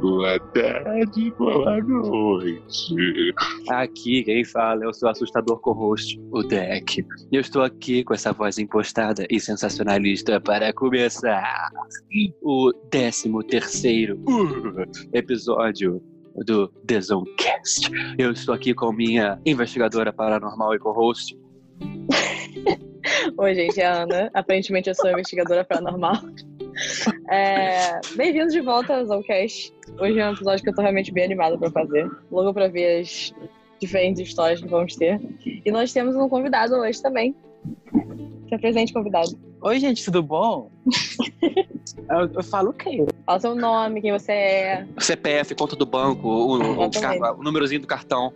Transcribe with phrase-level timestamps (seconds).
[0.00, 3.34] boa tarde, boa noite.
[3.68, 7.04] Aqui quem fala é o seu assustador co-host, o Deck.
[7.32, 11.70] Eu estou aqui com essa voz impostada e sensacionalista para começar
[12.42, 16.02] o 13 terceiro uh, episódio
[16.46, 17.90] do The Zonecast.
[18.18, 21.36] Eu estou aqui com minha investigadora paranormal e co-host.
[23.38, 24.30] Oi, gente, é a Ana.
[24.34, 26.14] Aparentemente eu sou investigadora paranormal.
[27.30, 29.72] É, Bem-vindos de volta ao Zoncast.
[29.98, 32.10] Hoje é um episódio que eu tô realmente bem animada pra fazer.
[32.30, 33.34] Logo pra ver as
[33.80, 35.20] diferentes histórias que vamos ter.
[35.44, 37.34] E nós temos um convidado hoje também.
[38.48, 39.38] Se apresente, convidado.
[39.60, 40.70] Oi, gente, tudo bom?
[42.10, 43.04] eu, eu falo o quê?
[43.26, 44.86] Fala seu nome, quem você é.
[44.98, 48.32] CPF, conta do banco, o, o, o, o númerozinho do cartão.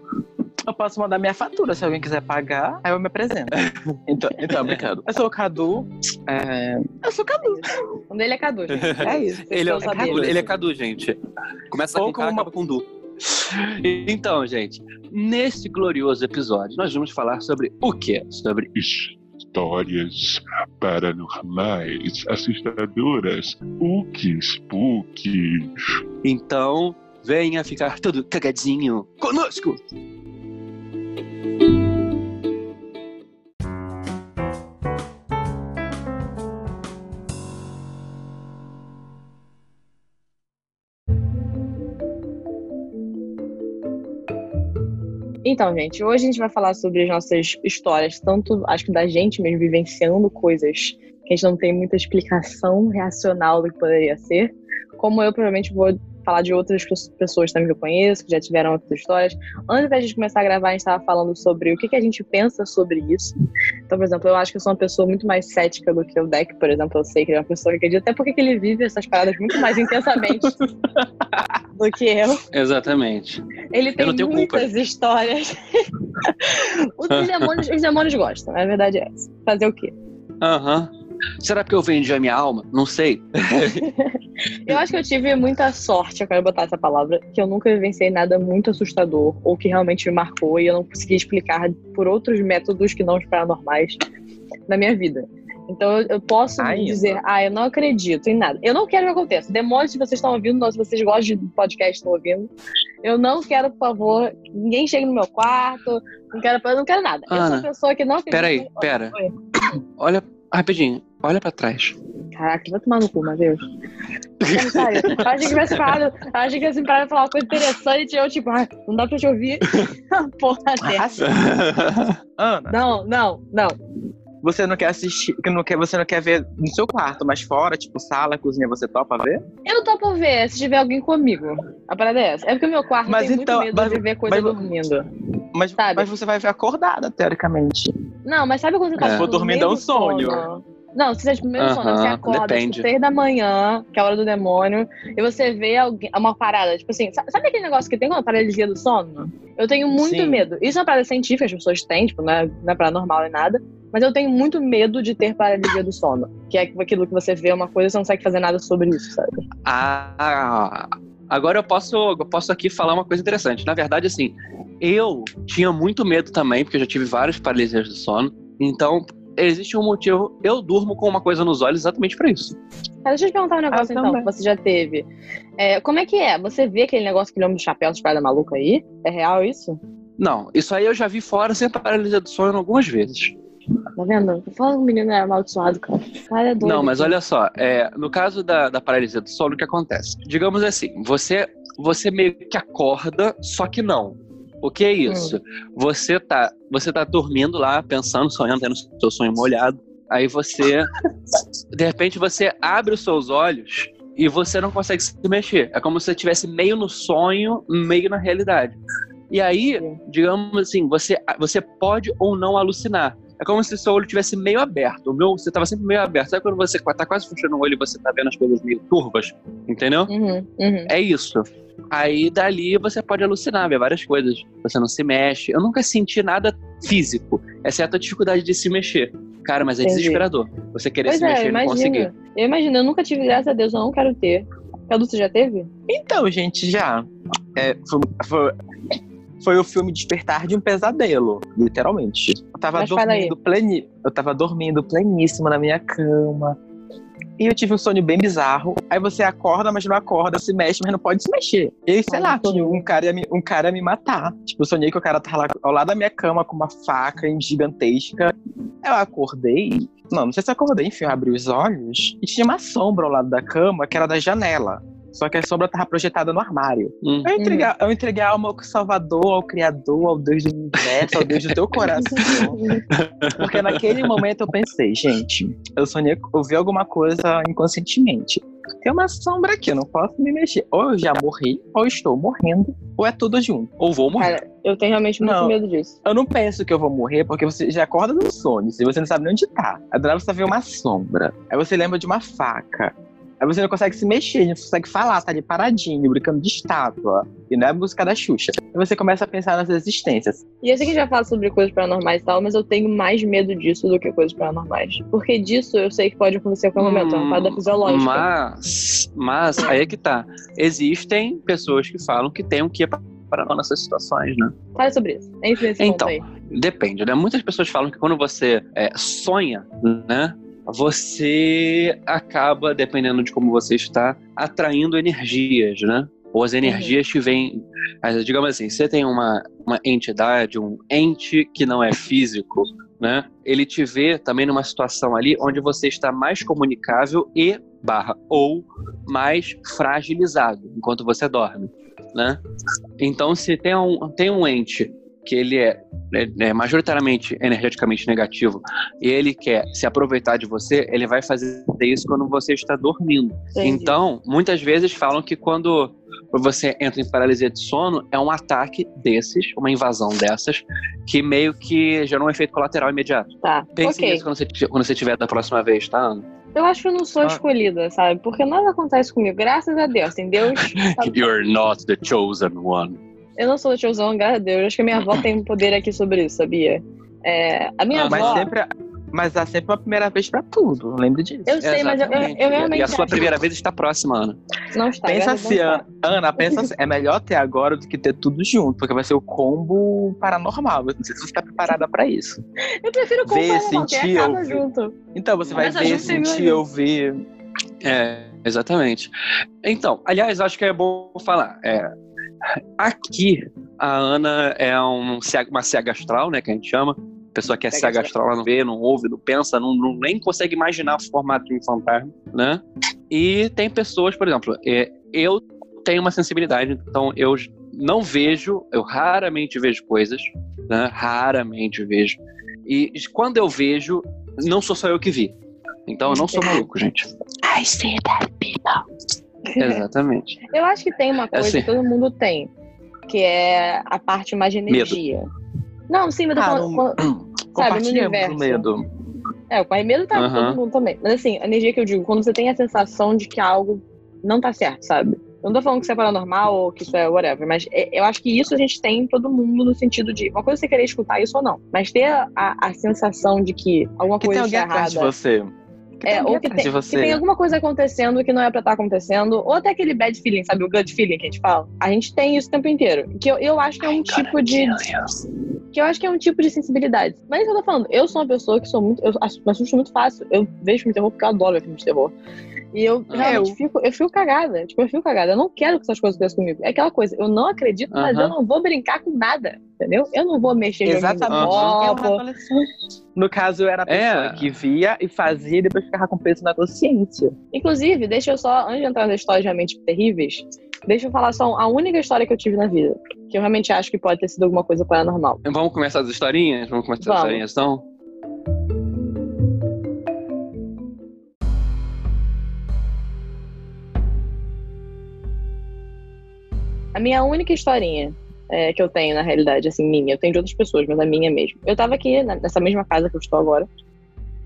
[0.66, 3.51] Eu posso mandar minha fatura se alguém quiser pagar, aí eu me apresento.
[4.09, 5.02] então, então brincando.
[5.07, 5.88] Eu sou o Cadu.
[6.29, 7.60] é, Eu sou o Cadu.
[8.09, 8.83] O dele é Cadu, gente.
[9.09, 9.45] É isso.
[9.51, 10.13] Ele é, sabia.
[10.24, 11.18] ele é Cadu, gente.
[11.71, 12.85] Começa Ou com com uma- acaba com Du.
[14.09, 18.24] Então, gente, nesse glorioso episódio, nós vamos falar sobre o quê?
[18.30, 20.40] Sobre Histórias
[20.80, 25.71] paranormais, assustadoras, uki, spooky.
[26.24, 29.77] Então, venha ficar todo cagadinho conosco!
[45.52, 49.06] Então, gente, hoje a gente vai falar sobre as nossas histórias, tanto acho que da
[49.06, 50.93] gente mesmo vivenciando coisas
[51.27, 54.54] que a gente não tem muita explicação racional do que poderia ser,
[54.96, 55.93] como eu provavelmente vou
[56.24, 59.34] falar de outras pe- pessoas também que eu conheço, que já tiveram outras histórias.
[59.68, 62.01] Antes da gente começar a gravar, a gente estava falando sobre o que, que a
[62.01, 63.34] gente pensa sobre isso.
[63.84, 66.19] Então, por exemplo, eu acho que eu sou uma pessoa muito mais cética do que
[66.20, 67.00] o Deck, por exemplo.
[67.00, 69.37] Eu sei que ele é uma pessoa que acredita, até porque ele vive essas paradas
[69.38, 70.41] muito mais intensamente
[71.78, 72.38] do que eu.
[72.53, 73.43] Exatamente.
[73.72, 74.59] Ele tem tenho culpa.
[74.59, 75.56] muitas histórias.
[76.99, 79.31] os, demônios, os demônios gostam, a verdade é essa.
[79.44, 79.93] Fazer o quê?
[80.43, 80.91] Aham.
[81.38, 82.65] Será que eu vendi a minha alma?
[82.72, 83.22] Não sei.
[84.67, 87.73] Eu acho que eu tive muita sorte, eu quero botar essa palavra, que eu nunca
[87.73, 92.07] vivenciei nada muito assustador ou que realmente me marcou e eu não consegui explicar por
[92.07, 93.97] outros métodos que não os paranormais
[94.69, 95.27] na minha vida.
[95.69, 96.85] Então eu, eu posso Ainda.
[96.85, 98.59] dizer, ah, eu não acredito em nada.
[98.63, 99.53] Eu não quero que aconteça.
[99.53, 102.51] Demônios, se vocês estão ouvindo, se vocês gostam de podcast, estão ouvindo.
[103.03, 106.03] Eu não quero, por favor, ninguém chegue no meu quarto.
[106.33, 107.25] Não quero, eu não quero nada.
[107.31, 108.37] eu sou Ana, uma pessoa que não acredita.
[108.37, 109.13] Peraí, pera.
[109.97, 110.23] Olha,
[110.53, 111.94] rapidinho, olha pra trás.
[112.37, 113.60] Caraca, vai tomar no cu, Matheus.
[114.72, 118.19] Sério, eu achei que tivesse parado, achei que tivesse parado falar uma coisa interessante e
[118.19, 119.59] eu, tipo, ah, não dá pra te ouvir.
[120.41, 121.27] Porra, dessa.
[122.38, 123.69] Ana, Não, não, não.
[124.43, 127.77] você não quer assistir, não quer, você não quer ver no seu quarto, mas fora,
[127.77, 129.43] tipo, sala, cozinha, você topa ver?
[129.65, 131.47] Eu topo ver se tiver alguém comigo.
[131.87, 132.47] A parada é essa.
[132.47, 134.44] É porque o meu quarto Mas tem então, muito medo mas- de ver coisa mas-
[134.44, 135.06] dormindo.
[135.55, 135.97] Mas, Sabe?
[135.97, 137.93] mas você vai ver acordada, teoricamente.
[138.25, 139.11] Não, mas sabe quando você tá É.
[139.11, 140.65] Se for no dormindo, meio é um do sono?
[140.95, 142.83] Não, se você tipo, no meio do sono, você acorda depende.
[142.83, 144.87] tipo, da manhã, que é a hora do demônio,
[145.17, 148.23] e você vê alguém, uma parada, tipo assim, sa- sabe aquele negócio que tem uma
[148.23, 149.27] paralisia do sono?
[149.57, 150.27] Eu tenho muito Sim.
[150.27, 150.59] medo.
[150.61, 153.31] Isso é uma parada científica, as pessoas têm, tipo, não é, não é paranormal nem
[153.31, 153.61] nada.
[153.93, 156.27] Mas eu tenho muito medo de ter paralisia do sono.
[156.51, 158.89] Que é aquilo que você vê uma coisa e você não consegue fazer nada sobre
[158.89, 159.47] isso, sabe?
[159.67, 160.89] Ah,
[161.29, 163.67] agora eu posso, eu posso aqui falar uma coisa interessante.
[163.67, 164.35] Na verdade, assim,
[164.81, 168.33] eu tinha muito medo também, porque eu já tive várias paralisias do sono.
[168.59, 169.05] Então,
[169.37, 170.38] existe um motivo.
[170.43, 172.56] Eu durmo com uma coisa nos olhos exatamente pra isso.
[173.03, 174.25] Cara, deixa eu te perguntar um negócio Eu então, também.
[174.25, 175.06] que você já teve.
[175.59, 176.38] É, como é que é?
[176.38, 178.84] Você vê aquele negócio, aquele homem do chapéu, de espada maluca aí?
[179.04, 179.78] É real isso?
[180.19, 183.34] Não, isso aí eu já vi fora sem paralisia do sono algumas vezes.
[183.97, 184.43] Tá vendo?
[184.56, 185.99] Fala que o menino é amaldiçoado, cara.
[185.99, 186.72] O cara é doido.
[186.72, 190.16] Não, mas olha só, é, no caso da, da paralisia do sono, o que acontece?
[190.26, 191.47] Digamos assim, você,
[191.78, 194.16] você meio que acorda, só que não.
[194.62, 195.41] O que é isso?
[195.75, 199.79] Você, tá, você tá dormindo lá, pensando, sonhando, tendo seu sonho molhado.
[200.09, 200.85] Aí você,
[201.76, 205.70] de repente, você abre os seus olhos e você não consegue se mexer.
[205.75, 208.79] É como se você estivesse meio no sonho, meio na realidade.
[209.32, 209.81] E aí,
[210.11, 213.17] digamos assim, você, você pode ou não alucinar.
[213.43, 215.11] É como se seu olho tivesse meio aberto.
[215.11, 216.29] O meu, você tava sempre meio aberto.
[216.29, 218.79] Sabe quando você tá quase fechando o olho e você tá vendo as coisas meio
[218.89, 219.35] turvas?
[219.67, 220.03] Entendeu?
[220.09, 220.87] Uhum, uhum.
[220.89, 221.43] É isso.
[221.91, 224.41] Aí dali você pode alucinar, ver várias coisas.
[224.62, 225.50] Você não se mexe.
[225.50, 226.56] Eu nunca senti nada
[226.87, 229.12] físico, exceto a dificuldade de se mexer.
[229.45, 229.99] Cara, mas é Entendi.
[229.99, 230.49] desesperador.
[230.73, 232.15] Você querer Pois se é, mexer e não conseguir.
[232.37, 234.47] Eu imagino, eu nunca tive, graças a Deus, eu não quero ter.
[234.88, 235.67] Cadu, você já teve?
[235.91, 237.05] Então, gente, já.
[237.59, 238.53] É, foi, foi,
[239.43, 242.35] foi o filme Despertar de um Pesadelo, literalmente.
[242.55, 246.59] Eu tava Mas dormindo pleni, Eu tava dormindo pleníssima na minha cama.
[247.39, 248.75] E eu tive um sonho bem bizarro.
[248.91, 251.73] Aí você acorda, mas não acorda, se mexe, mas não pode se mexer.
[251.87, 254.33] E sei lá, tinha um cara, ia me, um cara ia me matar.
[254.44, 256.69] Tipo, eu sonhei que o cara tava lá ao lado da minha cama com uma
[256.87, 258.35] faca gigantesca.
[258.85, 259.88] Eu acordei.
[260.11, 263.06] Não, não sei se eu acordei, enfim, eu abri os olhos e tinha uma sombra
[263.06, 264.83] ao lado da cama que era da janela.
[265.12, 266.93] Só que a sombra tava projetada no armário.
[267.03, 267.23] Hum.
[267.26, 271.25] Eu entreguei, eu entreguei a alma ao Salvador, ao Criador, ao Deus do universo, ao
[271.25, 272.03] Deus do teu coração.
[273.37, 278.41] Porque naquele momento eu pensei, gente, eu sonhei, eu vi alguma coisa inconscientemente.
[278.82, 280.67] Tem uma sombra aqui, eu não posso me mexer.
[280.70, 283.73] Ou eu já morri, ou estou morrendo, ou é tudo junto.
[283.79, 284.41] Ou vou morrer.
[284.41, 285.49] Cara, eu tenho realmente muito Não.
[285.49, 286.00] medo disso.
[286.05, 289.00] Eu não penso que eu vou morrer, porque você já acorda do sonho, se você
[289.00, 289.81] não sabe nem onde tá.
[289.93, 291.35] Aí do nada você vê uma sombra.
[291.50, 292.94] Aí você lembra de uma faca.
[293.43, 297.27] Aí você não consegue se mexer, não consegue falar, tá ali paradinho, brincando de estátua.
[297.50, 298.53] E não é a música da Xuxa.
[298.56, 300.47] Aí você começa a pensar nas existências.
[300.62, 303.21] E eu sei que já fala sobre coisas paranormais e tal, mas eu tenho mais
[303.25, 304.97] medo disso do que coisas paranormais.
[305.11, 308.05] Porque disso eu sei que pode acontecer a qualquer momento, é uma parada fisiológica.
[308.05, 310.25] Mas, mas aí é que tá.
[310.56, 314.53] Existem pessoas que falam que tem um que para nessas situações, né?
[314.77, 315.33] Fala sobre isso.
[315.41, 316.09] Nesse Então.
[316.49, 317.15] Depende, né?
[317.15, 319.67] Muitas pessoas falam que quando você é, sonha,
[320.06, 320.37] né?
[320.67, 326.09] Você acaba, dependendo de como você está, atraindo energias, né?
[326.32, 327.62] Ou as energias te vêm.
[328.03, 332.62] mas, Digamos assim, você tem uma, uma entidade, um ente que não é físico,
[333.00, 333.25] né?
[333.44, 338.64] Ele te vê também numa situação ali onde você está mais comunicável e barra ou
[339.09, 341.69] mais fragilizado enquanto você dorme,
[342.14, 342.41] né?
[343.00, 344.91] Então, se tem um, tem um ente
[345.25, 345.81] que ele é,
[346.15, 348.61] é, é majoritariamente energeticamente negativo
[349.01, 353.35] e ele quer se aproveitar de você, ele vai fazer isso quando você está dormindo.
[353.51, 353.69] Entendi.
[353.69, 355.95] Então, muitas vezes falam que quando
[356.33, 360.63] você entra em paralisia de sono, é um ataque desses, uma invasão dessas,
[361.07, 363.37] que meio que gera um efeito colateral imediato.
[363.39, 363.67] Tá.
[363.75, 364.11] Pense ok.
[364.11, 366.25] nisso quando você, quando você tiver da próxima vez, tá, Ana?
[366.55, 367.27] Eu acho que eu não sou Ah.
[367.27, 368.21] escolhida, sabe?
[368.23, 369.37] Porque nada acontece comigo.
[369.37, 370.15] Graças a Deus.
[370.15, 370.53] Tem Deus.
[370.97, 371.19] sabe?
[371.19, 373.12] You're not the chosen one.
[373.37, 374.61] Eu não sou da tiozão, graças a Deus.
[374.61, 376.82] Eu acho que a minha avó tem um poder aqui sobre isso, sabia?
[377.25, 378.34] É, a minha Ah, Mas avó.
[378.38, 378.61] sempre.
[379.14, 381.43] Mas há sempre uma primeira vez pra tudo, lembre disso.
[381.46, 382.43] Eu sei, mas eu, eu, Exatamente.
[382.43, 382.79] eu realmente.
[382.81, 384.38] E a sua acho- primeira vez está próxima, Ana.
[384.75, 385.06] Não está.
[385.08, 388.79] Pensa assim, Ana, Ana, pensa assim, é melhor ter agora do que ter tudo junto,
[388.79, 390.87] porque vai ser o combo paranormal.
[390.88, 392.43] Eu não sei se você está preparada pra isso.
[392.82, 394.44] Eu prefiro Ver, comprar não, que sentir, ouvir.
[394.49, 394.94] junto.
[395.14, 397.14] Então você vai Mas a ver, sentir, ouvir.
[397.85, 399.11] É, exatamente.
[399.62, 401.58] Então, aliás, acho que é bom falar.
[401.62, 401.87] É,
[402.79, 405.19] aqui, a Ana é um,
[405.50, 406.97] uma cega astral, né, que a gente chama.
[407.35, 409.94] Pessoa que é Cega cega astral, ela não vê, não ouve, não pensa, não, não-
[409.97, 412.61] nem consegue imaginar o formato de um fantasma, né?
[413.11, 415.41] E tem pessoas, por exemplo, é, eu
[415.83, 417.35] tenho uma sensibilidade, então eu
[417.73, 420.21] não vejo, eu raramente vejo coisas,
[420.69, 420.91] né?
[420.93, 422.19] Raramente vejo.
[422.67, 424.03] E quando eu vejo,
[424.45, 425.35] não sou só eu que vi.
[425.88, 427.06] Então eu não sou maluco, gente.
[427.59, 429.22] I see that people.
[429.56, 430.39] Exatamente.
[430.53, 431.61] Eu acho que tem uma coisa Assim.
[431.61, 432.49] que todo mundo tem,
[433.09, 435.23] que é a parte mais de energia.
[435.91, 437.33] Não, sim, mas eu tô Ah, falando.
[437.56, 438.39] Sabe, no universo.
[438.39, 438.77] medo.
[439.50, 440.47] É, o pai medo tá com Aham.
[440.47, 440.99] todo mundo também.
[441.03, 443.83] Mas assim, a energia que eu digo, quando você tem a sensação de que algo
[444.25, 445.17] não tá certo, sabe?
[445.43, 447.91] Eu não tô falando que isso é paranormal ou que isso é whatever, mas é-
[447.93, 450.59] eu acho que isso a gente tem em todo mundo no sentido de uma coisa
[450.59, 451.61] é você querer escutar isso ou não.
[451.73, 454.97] Mas ter a, a sensação de que alguma Que tem coisa alguém está atrás de
[454.99, 455.12] errada.
[455.12, 455.45] você.
[456.02, 457.00] Que tem É, alguém ou que tem, de que você.
[457.00, 460.42] tem alguma coisa acontecendo que não é pra estar acontecendo, ou até aquele bad feeling,
[460.42, 460.64] sabe?
[460.64, 461.68] O gut feeling que a gente fala.
[461.80, 463.09] A gente tem isso o tempo inteiro.
[463.21, 464.66] Que eu, eu acho que é um tipo de.
[465.73, 467.14] Que eu acho que é um tipo de sensibilidade.
[467.30, 467.87] Mas que eu tô falando.
[467.90, 469.02] Eu sou uma pessoa que sou muito.
[469.04, 470.26] Eu me assusto muito fácil.
[470.30, 472.12] Eu vejo filme de terror porque eu adoro filme de terror.
[472.75, 474.66] E eu realmente eu- fico, eu fico cagada.
[474.66, 475.32] Tipo, eu fico cagada.
[475.32, 476.61] Eu não quero que essas coisas aconteçam comigo.
[476.64, 478.25] É aquela coisa, eu não acredito, mas Aham.
[478.25, 479.61] eu não vou brincar com nada.
[479.83, 480.05] Entendeu?
[480.15, 481.55] Eu não vou mexer Exatamente.
[481.55, 482.31] Aham.
[482.31, 482.35] É.
[483.17, 484.33] No caso, eu era a pessoa É.
[484.35, 487.33] que via e fazia e depois ficava com peso na consciência.
[487.53, 490.37] Inclusive, deixa eu só, antes de entrar nas histórias realmente terríveis,
[490.87, 492.95] deixa eu falar só a única história que eu tive na vida.
[493.29, 495.41] Que eu realmente acho que pode ter sido alguma coisa paranormal.
[495.53, 496.69] Vamos começar as historinhas?
[496.69, 497.21] Vamos começar as Vamos.
[497.21, 497.83] historinhas, então?
[506.95, 508.15] A minha única historinha
[508.52, 511.06] é, que eu tenho, na realidade, assim, minha, eu tenho de outras pessoas, mas a
[511.06, 511.59] minha mesmo.
[511.64, 513.66] Eu tava aqui nessa mesma casa que eu estou agora.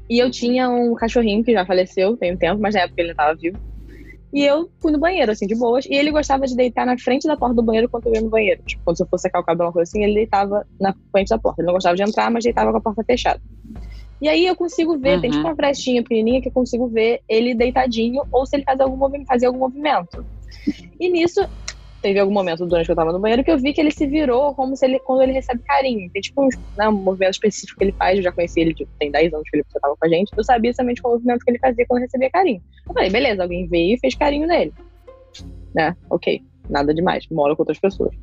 [0.09, 3.15] E eu tinha um cachorrinho que já faleceu tem um tempo, mas na época ele
[3.15, 3.59] tava vivo.
[4.33, 5.87] E eu fui no banheiro, assim, de boas.
[5.87, 8.29] E ele gostava de deitar na frente da porta do banheiro quando eu ia no
[8.29, 8.61] banheiro.
[8.65, 11.39] Tipo, quando eu fosse secar o cabelo, uma coisa assim, ele deitava na frente da
[11.39, 11.61] porta.
[11.61, 13.41] Ele não gostava de entrar, mas deitava com a porta fechada.
[14.21, 15.37] E aí eu consigo ver, tem Uhum.
[15.37, 18.99] tipo uma frestinha pequenininha que eu consigo ver ele deitadinho ou se ele faz algum
[19.27, 20.25] fazia algum movimento.
[21.01, 21.41] E nisso,
[22.03, 24.07] teve algum momento durante que eu tava no banheiro que eu vi que ele se
[24.07, 26.11] virou como se ele, quando ele recebe carinho.
[26.13, 28.91] Tem tipo um, né, um movimento específico que ele faz, eu já conheci ele, tipo,
[28.99, 31.51] tem 10 anos que ele tava com a gente, eu sabia exatamente qual movimento que
[31.51, 32.63] ele fazia quando recebia carinho.
[32.89, 34.73] Eu falei, beleza, alguém veio e fez carinho nele.
[35.75, 38.15] Né, ok, nada demais, mora com outras pessoas.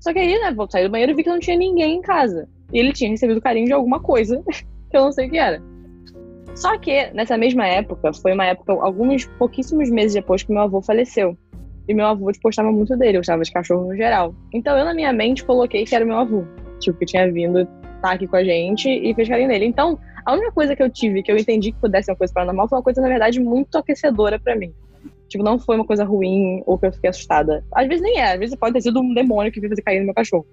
[0.00, 2.02] Só que aí, né, vou sair do banheiro e vi que não tinha ninguém em
[2.02, 2.48] casa.
[2.72, 4.42] E ele tinha recebido carinho de alguma coisa,
[4.90, 5.62] que eu não sei o que era.
[6.54, 10.80] Só que, nessa mesma época, foi uma época, alguns pouquíssimos meses depois que meu avô
[10.80, 11.36] faleceu.
[11.86, 14.34] E meu avô tipo, gostava muito dele, gostava de cachorro no geral.
[14.52, 16.44] Então eu, na minha mente, coloquei que era meu avô.
[16.80, 19.66] Tipo, que tinha vindo estar tá aqui com a gente e fez carinho nele.
[19.66, 22.32] Então, a única coisa que eu tive, que eu entendi que pudesse ser uma coisa
[22.32, 24.72] paranormal, foi uma coisa, na verdade, muito aquecedora para mim.
[25.28, 27.64] Tipo, não foi uma coisa ruim ou que eu fiquei assustada.
[27.72, 30.00] Às vezes nem é, às vezes pode ter sido um demônio que veio fazer cair
[30.00, 30.46] no meu cachorro.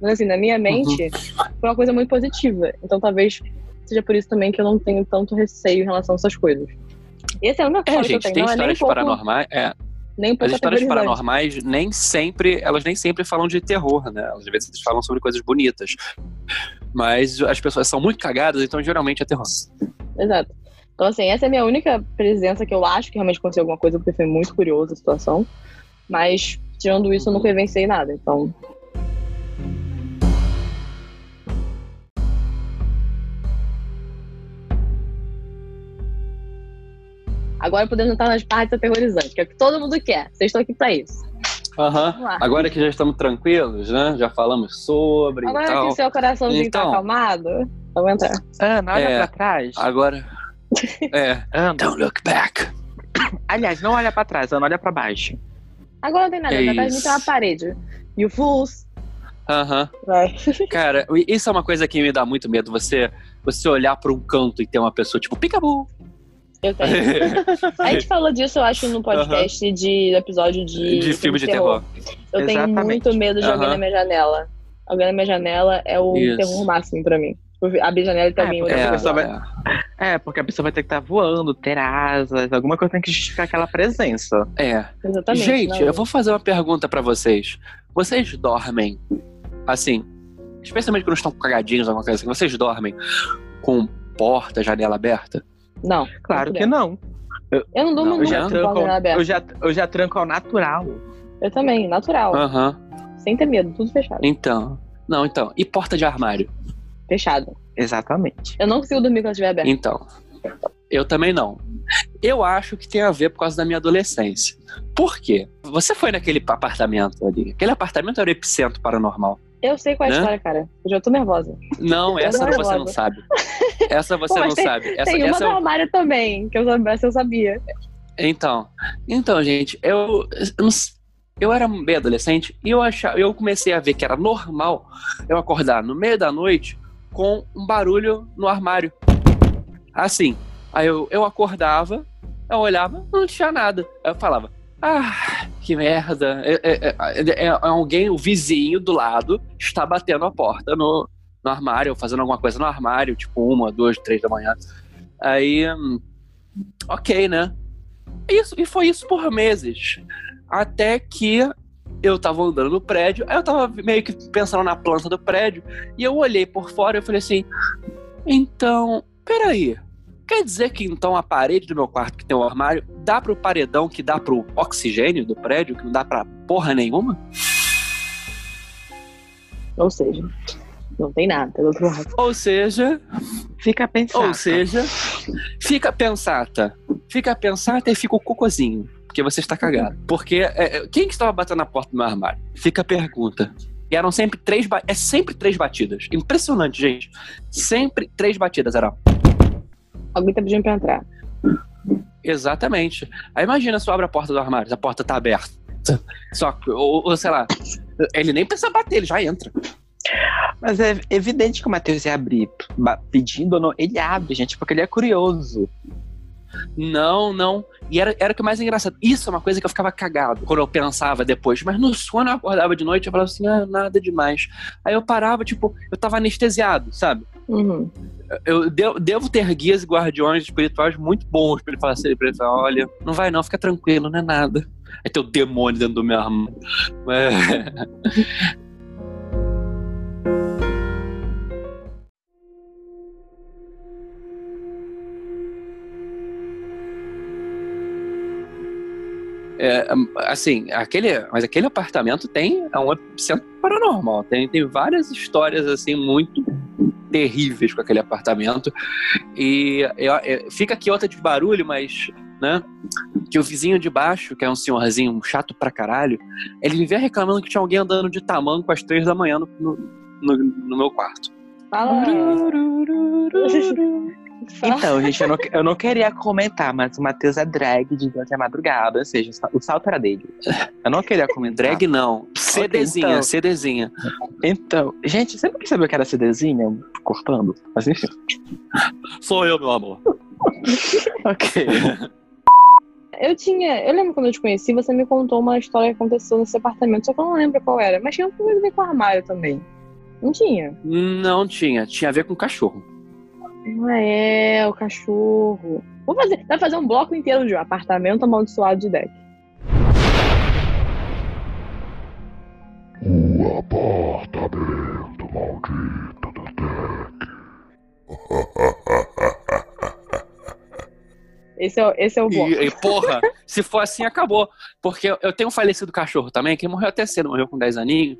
[0.00, 1.44] Mas assim, na minha mente, uhum.
[1.60, 2.72] foi uma coisa muito positiva.
[2.82, 3.40] Então talvez
[3.84, 6.68] seja por isso também que eu não tenho tanto receio em relação a essas coisas.
[7.42, 8.34] Esse é o meu é, gente, que eu tenho.
[8.34, 9.46] Tem não histórias é nem paranormais.
[9.50, 9.74] É.
[10.18, 14.28] Nem As histórias paranormais nem sempre, elas nem sempre falam de terror, né?
[14.34, 15.94] Às vezes falam sobre coisas bonitas.
[16.92, 19.46] Mas as pessoas são muito cagadas, então geralmente é terror.
[20.18, 20.52] Exato.
[20.92, 23.78] Então, assim, essa é a minha única presença que eu acho que realmente aconteceu alguma
[23.78, 25.46] coisa, porque foi muito curiosa a situação.
[26.08, 28.12] Mas, tirando isso, eu nunca vivenciei nada.
[28.12, 28.52] Então,
[37.60, 40.30] Agora podemos entrar nas partes aterrorizantes, que é o que todo mundo quer.
[40.32, 41.26] Vocês estão aqui para isso.
[41.78, 42.16] Aham.
[42.18, 42.26] Uhum.
[42.40, 44.16] Agora que já estamos tranquilos, né?
[44.18, 45.48] Já falamos sobre.
[45.48, 48.32] Agora que o seu coraçãozinho tá então, tá acalmado, vamos entrar.
[48.60, 49.72] Ana, olha é, pra trás.
[49.76, 50.26] Agora.
[51.14, 51.42] é.
[51.52, 51.74] Ana.
[51.74, 52.68] Don't look back.
[53.46, 55.38] Aliás, não olha pra trás, Ana, olha pra baixo.
[56.02, 57.76] Agora não tem nada, é atrás tem uma parede.
[58.16, 58.86] E o fools.
[59.48, 59.88] Aham.
[60.06, 60.66] Uhum.
[60.68, 62.70] Cara, isso é uma coisa que me dá muito medo.
[62.70, 63.10] Você,
[63.44, 65.88] você olhar pra um canto e ter uma pessoa tipo, picabu,
[66.62, 67.44] eu tenho.
[67.78, 69.72] a gente falou disso, eu acho, no podcast uh -huh.
[69.72, 71.82] de episódio de, de filme de terror.
[71.82, 72.16] terror.
[72.32, 72.74] Eu Exatamente.
[72.74, 73.52] tenho muito medo de uh -huh.
[73.52, 74.48] alguém na minha janela.
[74.86, 76.36] Alguém na minha janela é o Isso.
[76.36, 77.36] terror máximo pra mim.
[77.60, 78.62] Tipo, abrir janela e também.
[78.70, 79.40] É, é, vai...
[79.98, 83.00] é, porque a pessoa vai ter que estar tá voando, ter asas, alguma coisa tem
[83.00, 84.46] que justificar aquela presença.
[84.56, 84.84] É.
[85.04, 85.44] Exatamente.
[85.44, 85.86] Gente, não.
[85.86, 87.58] eu vou fazer uma pergunta para vocês.
[87.94, 88.98] Vocês dormem,
[89.66, 90.04] assim,
[90.62, 92.94] especialmente quando estão cagadinhos, alguma coisa assim, vocês dormem
[93.60, 95.44] com porta, janela aberta?
[95.82, 96.06] Não.
[96.22, 96.98] Claro que não.
[97.50, 100.86] Eu, eu não durmo não, eu já tranco, eu já, eu já tranco ao natural.
[101.40, 102.34] Eu também, natural.
[102.34, 102.76] Aham.
[102.76, 103.18] Uhum.
[103.18, 104.20] Sem ter medo, tudo fechado.
[104.22, 104.78] Então.
[105.08, 105.52] Não, então.
[105.56, 106.48] E porta de armário?
[107.08, 107.52] Fechada.
[107.76, 108.56] Exatamente.
[108.58, 109.68] Eu não consigo dormir quando estiver aberto.
[109.68, 110.06] Então.
[110.90, 111.58] Eu também não.
[112.22, 114.56] Eu acho que tem a ver por causa da minha adolescência.
[114.94, 115.48] Por quê?
[115.62, 117.50] Você foi naquele apartamento ali.
[117.50, 119.38] Aquele apartamento era o epicentro paranormal.
[119.62, 120.18] Eu sei qual é a né?
[120.20, 120.68] história, cara.
[120.84, 121.56] Eu já tô nervosa.
[121.78, 123.16] Não, essa você não sabe.
[123.88, 124.94] Essa você Pô, não tem, sabe.
[124.98, 127.60] Essa, tem uma essa no armário também, que eu, eu sabia.
[128.18, 128.68] Então,
[129.08, 130.68] então, gente, eu, eu,
[131.40, 134.88] eu era bem adolescente e eu, achava, eu comecei a ver que era normal
[135.28, 136.76] eu acordar no meio da noite
[137.12, 138.92] com um barulho no armário.
[139.94, 140.36] Assim,
[140.72, 142.04] aí eu, eu acordava,
[142.50, 143.86] eu olhava, não tinha nada.
[144.04, 146.40] Aí eu falava, ah, que merda.
[146.44, 151.08] É, é, é, é, alguém, o vizinho do lado, está batendo a porta no,
[151.44, 154.54] no armário, fazendo alguma coisa no armário, tipo uma, duas, três da manhã.
[155.20, 156.00] Aí, hum,
[156.88, 157.54] ok, né?
[158.28, 160.00] Isso, e foi isso por meses.
[160.48, 161.48] Até que
[162.02, 165.62] eu tava andando no prédio, aí eu tava meio que pensando na planta do prédio,
[165.96, 167.44] e eu olhei por fora e falei assim:
[168.26, 169.76] então, peraí,
[170.28, 173.34] Quer dizer que então a parede do meu quarto, que tem um armário, dá pro
[173.34, 177.18] paredão que dá pro oxigênio do prédio, que não dá pra porra nenhuma?
[179.74, 180.22] Ou seja,
[180.98, 182.14] não tem nada do outro lado.
[182.16, 183.00] Ou seja,
[183.58, 184.26] fica pensata.
[184.26, 184.84] Ou seja,
[185.62, 186.74] fica pensata.
[187.10, 188.88] Fica pensata e fica o cocôzinho.
[189.06, 189.96] Porque você está cagado.
[190.06, 192.40] Porque é, é, quem que estava batendo na porta do meu armário?
[192.54, 193.54] Fica a pergunta.
[193.90, 194.68] E eram sempre três.
[194.86, 196.06] É sempre três batidas.
[196.12, 197.10] Impressionante, gente.
[197.50, 198.96] Sempre três batidas eram.
[200.12, 201.04] Alguém tá pedindo pra entrar.
[202.22, 203.08] Exatamente.
[203.34, 205.56] Aí imagina se abre a porta do armário, a porta tá aberta.
[206.34, 207.46] Só ou, ou sei lá,
[208.14, 209.50] ele nem precisa bater, ele já entra.
[210.60, 212.48] Mas é evidente que o Matheus ia abrir
[213.10, 213.72] pedindo ou não.
[213.78, 215.68] Ele abre, gente, porque ele é curioso.
[216.76, 217.64] Não, não.
[217.90, 218.96] E era, era o que mais engraçado.
[219.02, 221.62] Isso é uma coisa que eu ficava cagado quando eu pensava depois.
[221.62, 224.48] Mas no sono eu acordava de noite e falava assim, ah, nada demais.
[224.84, 227.24] Aí eu parava, tipo, eu tava anestesiado, sabe?
[227.46, 227.90] Uhum.
[228.44, 232.28] Eu devo, devo, ter guias e guardiões espirituais muito bons pra ele falar assim, pra
[232.28, 234.68] ele falar, olha, não vai não, fica tranquilo, não é nada.
[235.04, 236.54] Aí tem o demônio dentro do meu armário.
[237.08, 238.58] É.
[249.58, 249.88] É,
[250.26, 254.24] assim, aquele, mas aquele apartamento tem é um centro paranormal.
[254.24, 256.44] Tem, tem várias histórias assim muito
[257.10, 258.72] terríveis com aquele apartamento.
[259.36, 262.10] E eu, eu, fica aqui outra de barulho, mas
[262.40, 262.62] né?
[263.30, 266.18] Que o vizinho de baixo, que é um senhorzinho chato pra caralho,
[266.62, 269.76] ele vivia reclamando que tinha alguém andando de tamanco às três da manhã no, no,
[270.22, 271.30] no meu quarto.
[271.70, 272.04] Fala.
[274.62, 278.36] Então, gente, eu não, eu não queria comentar, mas o Matheus é drag de até
[278.36, 280.24] madrugada, ou seja, o salto era dele.
[280.84, 281.66] Eu não queria comentar.
[281.66, 282.26] Drag não.
[282.36, 283.22] CDzinha, então.
[283.22, 283.92] CDzinha.
[284.42, 286.78] Então, gente, você não sabia que era CDzinha?
[287.02, 287.54] Cortando?
[287.74, 288.08] Mas enfim.
[289.20, 290.00] Sou eu, meu amor.
[291.24, 291.66] Ok.
[293.20, 293.84] Eu tinha.
[293.84, 297.06] Eu lembro quando eu te conheci, você me contou uma história que aconteceu nesse apartamento,
[297.06, 298.00] só que eu não lembro qual era.
[298.00, 299.60] Mas tinha a ver com o armário também.
[300.22, 300.78] Não tinha.
[300.84, 301.86] Não tinha.
[301.86, 302.82] Tinha a ver com cachorro.
[303.88, 305.82] Ah, é, o cachorro.
[306.06, 306.44] Vou fazer.
[306.46, 309.10] Vai fazer um bloco inteiro de apartamento amaldiçoado de deck.
[313.04, 317.28] O apartamento maldito do deck.
[321.60, 322.50] Esse é, o- esse é o bloco.
[322.52, 324.48] E, e, porra, se for assim, acabou.
[324.80, 327.76] Porque eu- eu tenho um falecido cachorro também, que morreu até cedo, morreu com 10
[327.76, 328.16] aninhos,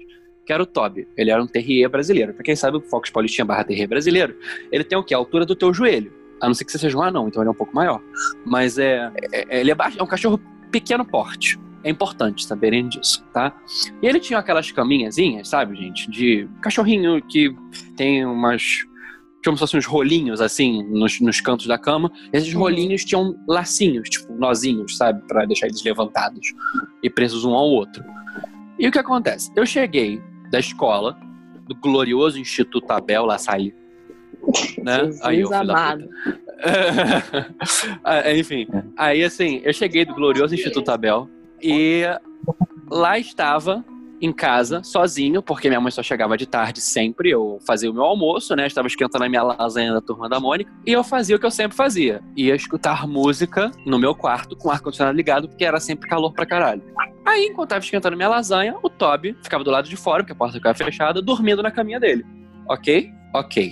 [0.49, 1.07] que era o Toby.
[1.14, 2.33] Ele era um terrier brasileiro.
[2.33, 4.35] Pra quem sabe, o Fox Paulistinha barra terrier brasileiro,
[4.73, 5.12] ele tem o quê?
[5.12, 6.11] A altura do teu joelho.
[6.40, 8.00] A não ser que você seja um anão, então ele é um pouco maior.
[8.47, 10.40] Mas é, é- ele é, baixo, é um cachorro
[10.73, 11.59] pequeno porte.
[11.85, 13.55] É importante saberem disso, tá?
[14.02, 16.11] E ele tinha aquelas caminhazinhas, sabe, gente?
[16.11, 17.55] De cachorrinho que
[17.95, 18.62] tem umas.
[19.45, 22.11] Como se fossem uns rolinhos, assim, nos, nos cantos da cama.
[22.33, 22.61] Esses Uhum.
[22.61, 25.21] rolinhos tinham lacinhos, tipo, nozinhos, sabe?
[25.28, 26.55] Pra deixar eles levantados
[27.02, 28.02] e presos um ao outro.
[28.78, 29.50] E o que acontece?
[29.55, 31.19] Eu cheguei da escola,
[31.67, 33.75] do glorioso Instituto Abel La Salle.
[34.83, 35.05] Né?
[35.05, 36.09] Jesus Aí eu fui da amado.
[38.05, 41.28] Ah, Enfim, aí assim, eu cheguei do glorioso Instituto Abel
[41.62, 42.02] e
[42.90, 43.85] lá estava
[44.21, 48.02] em casa, sozinho, porque minha mãe só chegava de tarde sempre, eu fazia o meu
[48.02, 51.38] almoço, né, estava esquentando a minha lasanha da Turma da Mônica, e eu fazia o
[51.38, 55.65] que eu sempre fazia, ia escutar música no meu quarto com o ar-condicionado ligado, porque
[55.65, 56.82] era sempre calor pra caralho.
[57.28, 60.34] Aí, enquanto tava esquentando minha lasanha, o Toby ficava do lado de fora, porque a
[60.34, 62.25] porta ficava fechada, dormindo na caminha dele.
[62.67, 63.12] Ok?
[63.34, 63.71] Ok.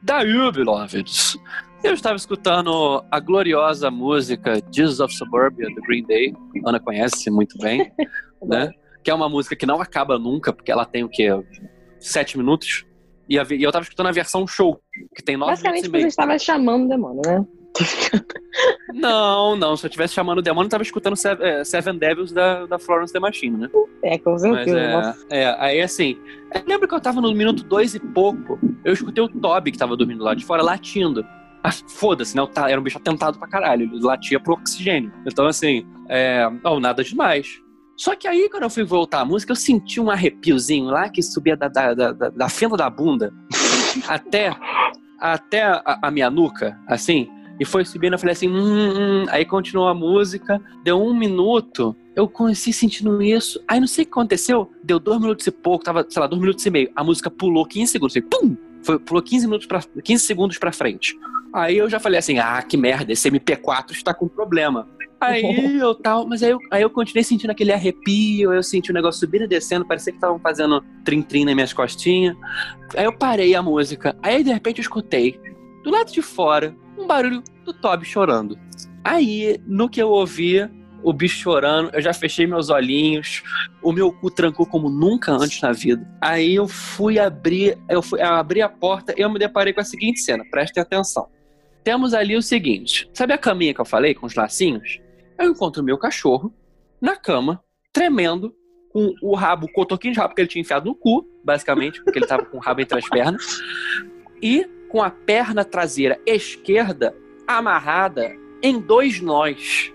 [0.00, 1.36] Daí, beloveds,
[1.82, 6.32] eu estava escutando a gloriosa música Jesus of Suburbia, do Green Day.
[6.64, 7.90] Ana conhece muito bem,
[8.40, 8.70] né?
[9.02, 11.26] Que é uma música que não acaba nunca, porque ela tem o quê?
[11.98, 12.86] Sete minutos.
[13.28, 14.80] E, eu tava escutando a versão show,
[15.12, 16.06] que tem nove minutos Basicamente e você meio.
[16.06, 17.44] estava chamando o demônio, né?
[18.92, 19.76] Não, não.
[19.76, 22.78] Se eu tivesse chamando o demônio, eu tava escutando Seven, é, Seven Devils da, da
[22.78, 23.70] Florence The Machine, né?
[24.02, 25.14] É, com certeza.
[25.30, 26.16] é, é, aí assim,
[26.54, 29.78] eu lembro que eu tava no minuto dois e pouco, eu escutei o Toby que
[29.78, 31.24] tava dormindo lá de fora latindo.
[31.62, 32.42] Ah, Foda-se, né?
[32.68, 35.12] Era um bicho atentado pra caralho, ele latia pro oxigênio.
[35.26, 37.60] Então, assim, é, não, nada demais.
[37.96, 41.20] Só que aí, quando eu fui voltar a música, eu senti um arrepiozinho lá que
[41.22, 43.32] subia da, da, da, da- da fenda da bunda
[44.06, 44.54] até,
[45.18, 47.28] até a, a minha nuca, assim.
[47.58, 49.26] E foi subindo, eu falei assim, hum, hum.
[49.28, 53.62] aí continuou a música, deu um minuto, eu comecei sentindo isso.
[53.66, 56.40] Aí não sei o que aconteceu, deu dois minutos e pouco, tava, sei lá, dois
[56.40, 56.90] minutos e meio.
[56.94, 58.56] A música pulou 15 segundos, foi, pum!
[58.82, 61.18] Foi, pulou 15, minutos pra, 15 segundos pra frente.
[61.52, 64.86] Aí eu já falei assim, ah, que merda, esse MP4 está com problema.
[65.20, 65.42] Aí
[65.80, 69.20] eu tal, mas aí eu, aí eu continuei sentindo aquele arrepio, eu senti o negócio
[69.20, 72.36] subindo e descendo, parecia que estavam fazendo trim-trim nas minhas costinhas.
[72.94, 75.40] Aí eu parei a música, aí de repente eu escutei,
[75.82, 78.58] do lado de fora, um barulho do Toby chorando.
[79.04, 80.70] Aí, no que eu ouvia,
[81.02, 83.42] o bicho chorando, eu já fechei meus olhinhos,
[83.82, 86.04] o meu cu trancou como nunca antes na vida.
[86.20, 89.80] Aí eu fui abrir, eu fui eu abri a porta e eu me deparei com
[89.80, 91.28] a seguinte cena, prestem atenção.
[91.84, 95.00] Temos ali o seguinte, sabe a caminha que eu falei, com os lacinhos?
[95.38, 96.52] Eu encontro o meu cachorro
[97.00, 98.52] na cama, tremendo,
[98.92, 102.18] com o rabo, o cotoquinho de rabo que ele tinha enfiado no cu, basicamente, porque
[102.18, 103.60] ele tava com o rabo entre as pernas,
[104.42, 107.14] e com a perna traseira esquerda
[107.46, 109.92] amarrada em dois nós.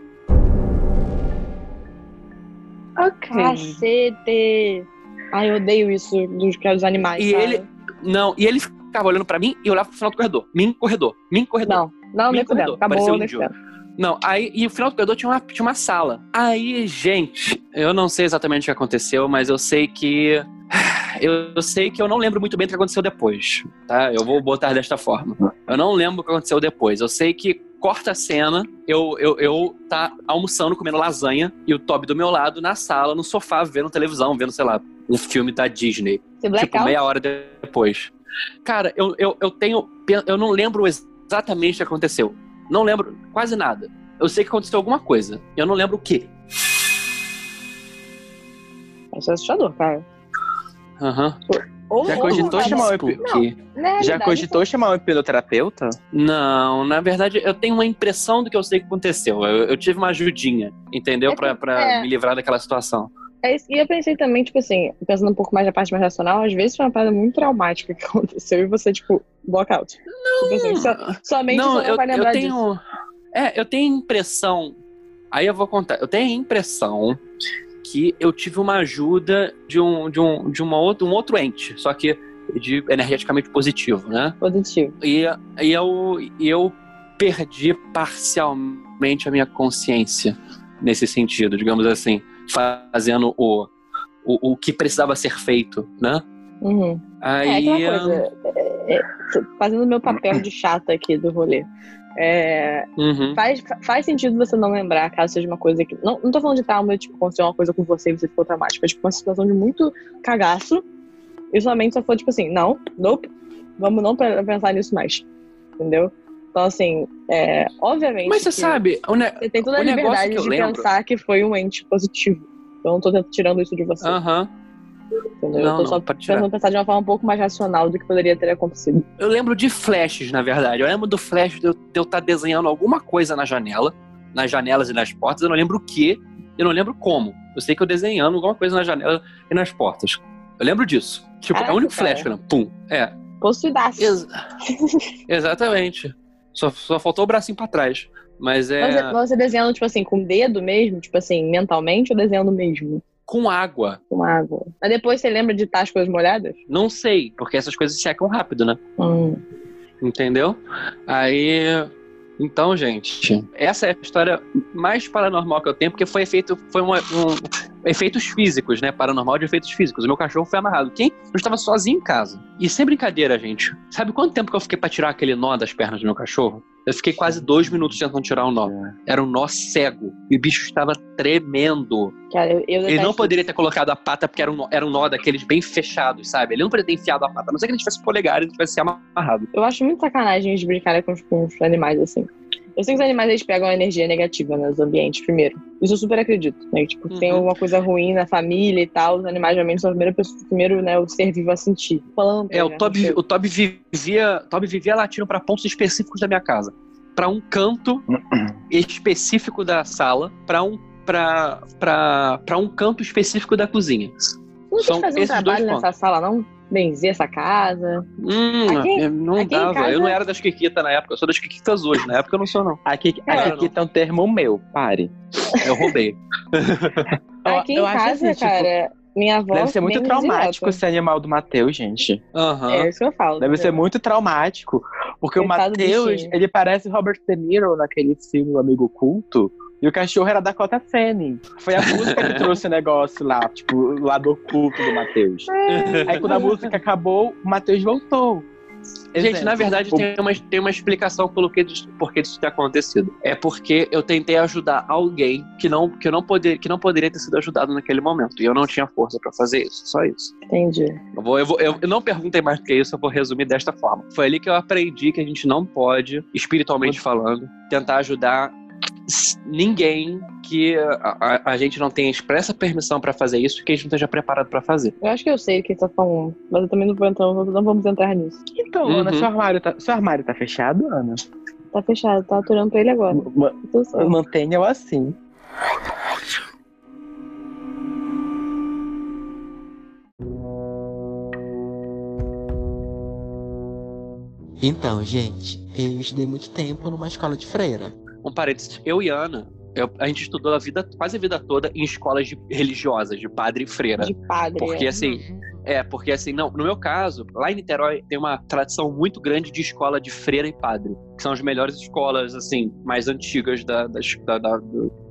[2.98, 3.30] Ok.
[3.34, 4.86] Cacete!
[5.34, 7.24] Ai, eu odeio isso dos, dos animais.
[7.24, 7.44] E sabe?
[7.44, 7.64] ele-
[8.04, 10.48] Não, e ele ficava olhando pra mim e eu olhava pro final do corredor.
[10.54, 11.16] Mim, corredor.
[11.32, 11.76] Mim, corredor.
[11.76, 12.74] Não, não, Me nem fudendo.
[12.74, 13.72] incomodou, parecia Acabou, um fudendo.
[13.98, 16.22] Não, aí e o final do corredor tinha uma, tinha uma sala.
[16.34, 20.44] Aí, gente, eu não sei exatamente o que aconteceu, mas eu sei que.
[21.22, 24.12] Eu, sei que eu não lembro muito bem o que aconteceu depois, tá?
[24.12, 25.54] Eu vou botar desta forma.
[25.68, 27.00] Eu não lembro o que aconteceu depois.
[27.00, 31.80] Eu sei que corta a cena, eu, eu, eu tá almoçando, comendo lasanha, e o
[31.80, 35.52] Toby do meu lado, na sala, no sofá, vendo televisão, vendo, sei lá, um filme
[35.52, 36.22] da Disney
[36.60, 38.12] tipo, meia hora depois.
[38.64, 39.88] Cara, eu, eu, eu tenho.
[40.26, 42.34] Eu não lembro exatamente o que aconteceu.
[42.70, 43.90] Não lembro quase nada.
[44.20, 45.42] Eu sei que aconteceu alguma coisa.
[45.56, 46.28] Eu não lembro o quê.
[49.18, 50.06] Isso é assustador, cara.
[51.02, 51.38] Aham.
[51.90, 53.58] Ou, Já ou cogitou uma- chamar o Spooky.
[53.76, 55.90] na Já cogitou chamar um hipnoterapeuta?
[56.14, 59.44] Não, na verdade, eu tenho uma impressão do que eu sei que aconteceu.
[59.44, 61.32] Eu, eu tive uma ajudinha, entendeu?
[61.34, 62.02] É Pra, que- pra é.
[62.02, 63.10] me livrar daquela situação.
[63.44, 63.66] É isso.
[63.70, 66.54] E eu pensei também, tipo assim, pensando um pouco mais na parte mais racional, às
[66.54, 69.98] vezes foi uma parada muito traumática que aconteceu e você, tipo, blockout.
[70.06, 70.50] Não.
[70.50, 72.48] Tipo assim, sua, sua mente não, só não eu, vai eu lembrar disso.
[72.48, 72.80] tenho.
[73.34, 74.76] É, eu tenho a impressão.
[75.30, 75.96] Aí eu vou contar.
[76.00, 77.18] Eu tenho a impressão
[77.84, 81.74] que eu tive uma ajuda de um, de um, de uma outro, um outro ente,
[81.78, 82.18] só que
[82.60, 84.34] de energeticamente positivo, né?
[84.40, 84.94] Positivo.
[85.04, 85.24] E,
[85.62, 86.72] e eu, eu
[87.18, 90.38] perdi parcialmente a minha consciência
[90.82, 93.68] nesse sentido, digamos assim, fazendo o,
[94.26, 96.22] o, o que precisava ser feito, né?
[96.62, 97.00] Uhum.
[97.22, 98.34] É Aí, aquela coisa.
[98.46, 99.02] é, é,
[99.58, 101.64] fazendo o meu papel de chata aqui do rolê.
[102.18, 103.34] É, uhum.
[103.36, 105.98] faz, faz sentido você não lembrar, caso seja uma coisa que.
[106.04, 108.46] Não, não tô falando de trauma, tipo, aconteceu uma coisa com você e você ficou
[108.46, 108.86] traumático.
[108.86, 109.92] É tipo uma situação de muito
[110.24, 110.84] cagaço.
[111.54, 113.30] E sua mente só foi tipo assim, não, nope,
[113.78, 115.26] vamos não pe- pensar nisso mais.
[115.76, 116.12] Entendeu?
[116.50, 118.28] Então, assim, é, obviamente.
[118.30, 119.00] Mas você sabe,
[119.40, 122.46] Você tem toda a liberdade de lembro- pensar que foi um ente positivo.
[122.84, 124.08] Eu não tô tirando isso de você.
[124.08, 124.50] Aham.
[125.18, 125.50] Entendeu?
[125.52, 126.36] não, eu tô não, só tirar.
[126.36, 129.04] tentando pensar de uma forma um pouco mais racional do que poderia ter acontecido.
[129.20, 130.82] Eu lembro de flashes, na verdade.
[130.82, 133.94] Eu lembro do flash de eu estar desenhando alguma coisa na janela,
[134.34, 135.42] nas janelas e nas portas.
[135.44, 136.20] Eu não lembro o que,
[136.58, 137.34] eu não lembro como.
[137.56, 140.20] Eu sei que eu desenhando alguma coisa na janela e nas portas.
[140.60, 141.28] Eu lembro disso.
[141.40, 142.10] Tipo, é Caraca, o único cara.
[142.16, 142.44] flash lembro.
[142.48, 142.72] Pum.
[142.90, 143.12] É.
[143.40, 144.02] Possuidaço.
[144.04, 144.28] Ex-
[145.28, 146.14] Exatamente.
[146.54, 148.08] Só, só faltou o bracinho pra trás.
[148.40, 152.18] Mas é Você, você desenhando, tipo assim, com o dedo mesmo, tipo assim, mentalmente, ou
[152.18, 153.02] desenhando mesmo?
[153.32, 154.02] Com água.
[154.10, 154.66] Com água.
[154.82, 156.54] Mas depois você lembra de estar as coisas molhadas?
[156.68, 158.78] Não sei, porque essas coisas secam rápido, né?
[159.00, 159.38] Hum.
[160.04, 160.54] Entendeu?
[161.08, 161.62] Aí.
[162.40, 164.42] Então, gente, essa é a história
[164.74, 168.92] mais paranormal que eu tenho, porque foi efeito, foi uma- um, efeitos físicos, né?
[168.92, 170.04] Paranormal de efeitos físicos.
[170.04, 170.90] O meu cachorro foi amarrado.
[170.92, 171.10] Quem?
[171.26, 172.42] Eu estava sozinho em casa.
[172.60, 173.74] E sem brincadeira, gente.
[173.92, 176.62] Sabe quanto tempo que eu fiquei pra tirar aquele nó das pernas do meu cachorro?
[176.86, 178.70] Eu fiquei quase dois minutos tentando tirar o nó.
[179.08, 180.12] Era um nó cego.
[180.30, 182.12] E o bicho estava tremendo.
[182.32, 184.86] Cara, eu, eu Ele não poderia ter colocado a pata porque era um, nó, era
[184.86, 186.56] um nó daqueles bem fechados, sabe?
[186.56, 188.46] Ele não poderia ter enfiado a pata, a não ser que ele tivesse polegar e
[188.46, 189.48] ele tivesse se amarrado.
[189.54, 192.26] Eu acho muito sacanagem de brincar com os, com os animais, assim.
[192.78, 195.56] Eu sei que os animais eles pegam a energia negativa nos ambientes, primeiro.
[195.82, 196.86] Isso eu super acredito, né?
[196.86, 197.38] Tipo, se tem Uhum.
[197.38, 200.82] alguma coisa ruim na família e tal, os animais realmente são a primeira pessoa, primeiro,
[200.82, 202.02] né, o ser vivo a sentir.
[202.16, 206.28] Planta, É, o né, Toby, o Toby vivia, Toby vivia latindo para pontos específicos da
[206.28, 206.74] minha casa,
[207.16, 208.02] Pra um canto
[208.72, 214.10] específico da sala, pra um para para um canto específico da cozinha.
[214.72, 215.82] Não quis São fazer um trabalho pontos.
[215.84, 216.46] nessa sala, não?
[216.72, 218.06] Benzer essa casa.
[218.20, 219.74] Hum, Aqui- não aqui dava.
[219.74, 222.06] casa- Eu não era das Kikita na época, eu sou das Kikitas hoje.
[222.08, 222.80] Na época eu não sou, não.
[222.86, 223.32] Aqui, É.
[223.34, 225.12] aqui, aqui tá um termo meu, pare.
[225.66, 226.16] Eu roubei.
[227.44, 229.54] Aqui eu em acho casa, assim, tipo, cara, minha avó.
[229.56, 230.70] Deve ser muito traumático direta.
[230.70, 232.24] esse animal do Matheus, gente.
[232.36, 232.72] Aham.
[232.72, 233.40] É isso que eu falo.
[233.40, 234.84] Deve ser muito traumático.
[235.20, 239.52] Porque o Matheus, ele parece Robert De Niro naquele filme O Amigo Oculto.
[239.82, 241.40] E o cachorro era Dakota Fanning.
[241.60, 245.46] Foi a música que trouxe o negócio lá, tipo, o lado oculto do Matheus.
[246.08, 248.44] Aí quando a música acabou, o Matheus voltou.
[249.14, 252.40] Gente, na verdade, o- tem uma, tem uma explicação pelo que disso, por que isso
[252.40, 253.14] ter acontecido.
[253.24, 257.12] É porque eu tentei ajudar alguém que não, que, eu não poder, que não poderia
[257.12, 258.42] ter sido ajudado naquele momento.
[258.42, 259.86] E eu não tinha força pra fazer isso.
[259.86, 260.36] Só isso.
[260.44, 260.86] Entendi.
[261.16, 263.72] Eu, vou, eu, vou, eu não perguntei mais do que isso, eu vou resumir desta
[263.74, 264.04] forma.
[264.16, 268.52] Foi ali que eu aprendi que a gente não pode, espiritualmente falando, tentar ajudar
[269.46, 273.72] ninguém que a, a- a gente não tenha expressa permissão pra fazer isso e que
[273.72, 274.94] a gente não esteja preparado pra fazer.
[275.02, 277.08] Eu acho que eu sei o que você tá falando, mas eu também não vou
[277.08, 278.44] entrar, não vamos entrar nisso.
[278.56, 278.98] Então, Uhum.
[279.00, 281.16] Ana, seu armário, tá, seu armário tá fechado, Ana?
[281.72, 283.16] Tá fechado, tá aturando pra ele agora.
[283.36, 283.54] Ma-.
[284.10, 285.14] Mantenha-o assim.
[294.62, 297.92] Então, gente, eu estudei muito tempo numa escola de freira.
[298.24, 301.72] Um parênteses, eu e Ana, eu- a gente estudou a vida, quase a vida toda
[301.74, 304.04] em escolas de- religiosas, de padre e freira.
[304.06, 304.60] De padre.
[304.60, 304.90] Porque é.
[304.90, 305.20] assim,
[305.64, 309.50] é, porque assim, não, no meu caso, lá em Niterói tem uma tradição muito grande
[309.52, 313.88] de escola de freira e padre, que são as melhores escolas, assim, mais antigas da,
[313.88, 314.60] da, da, da-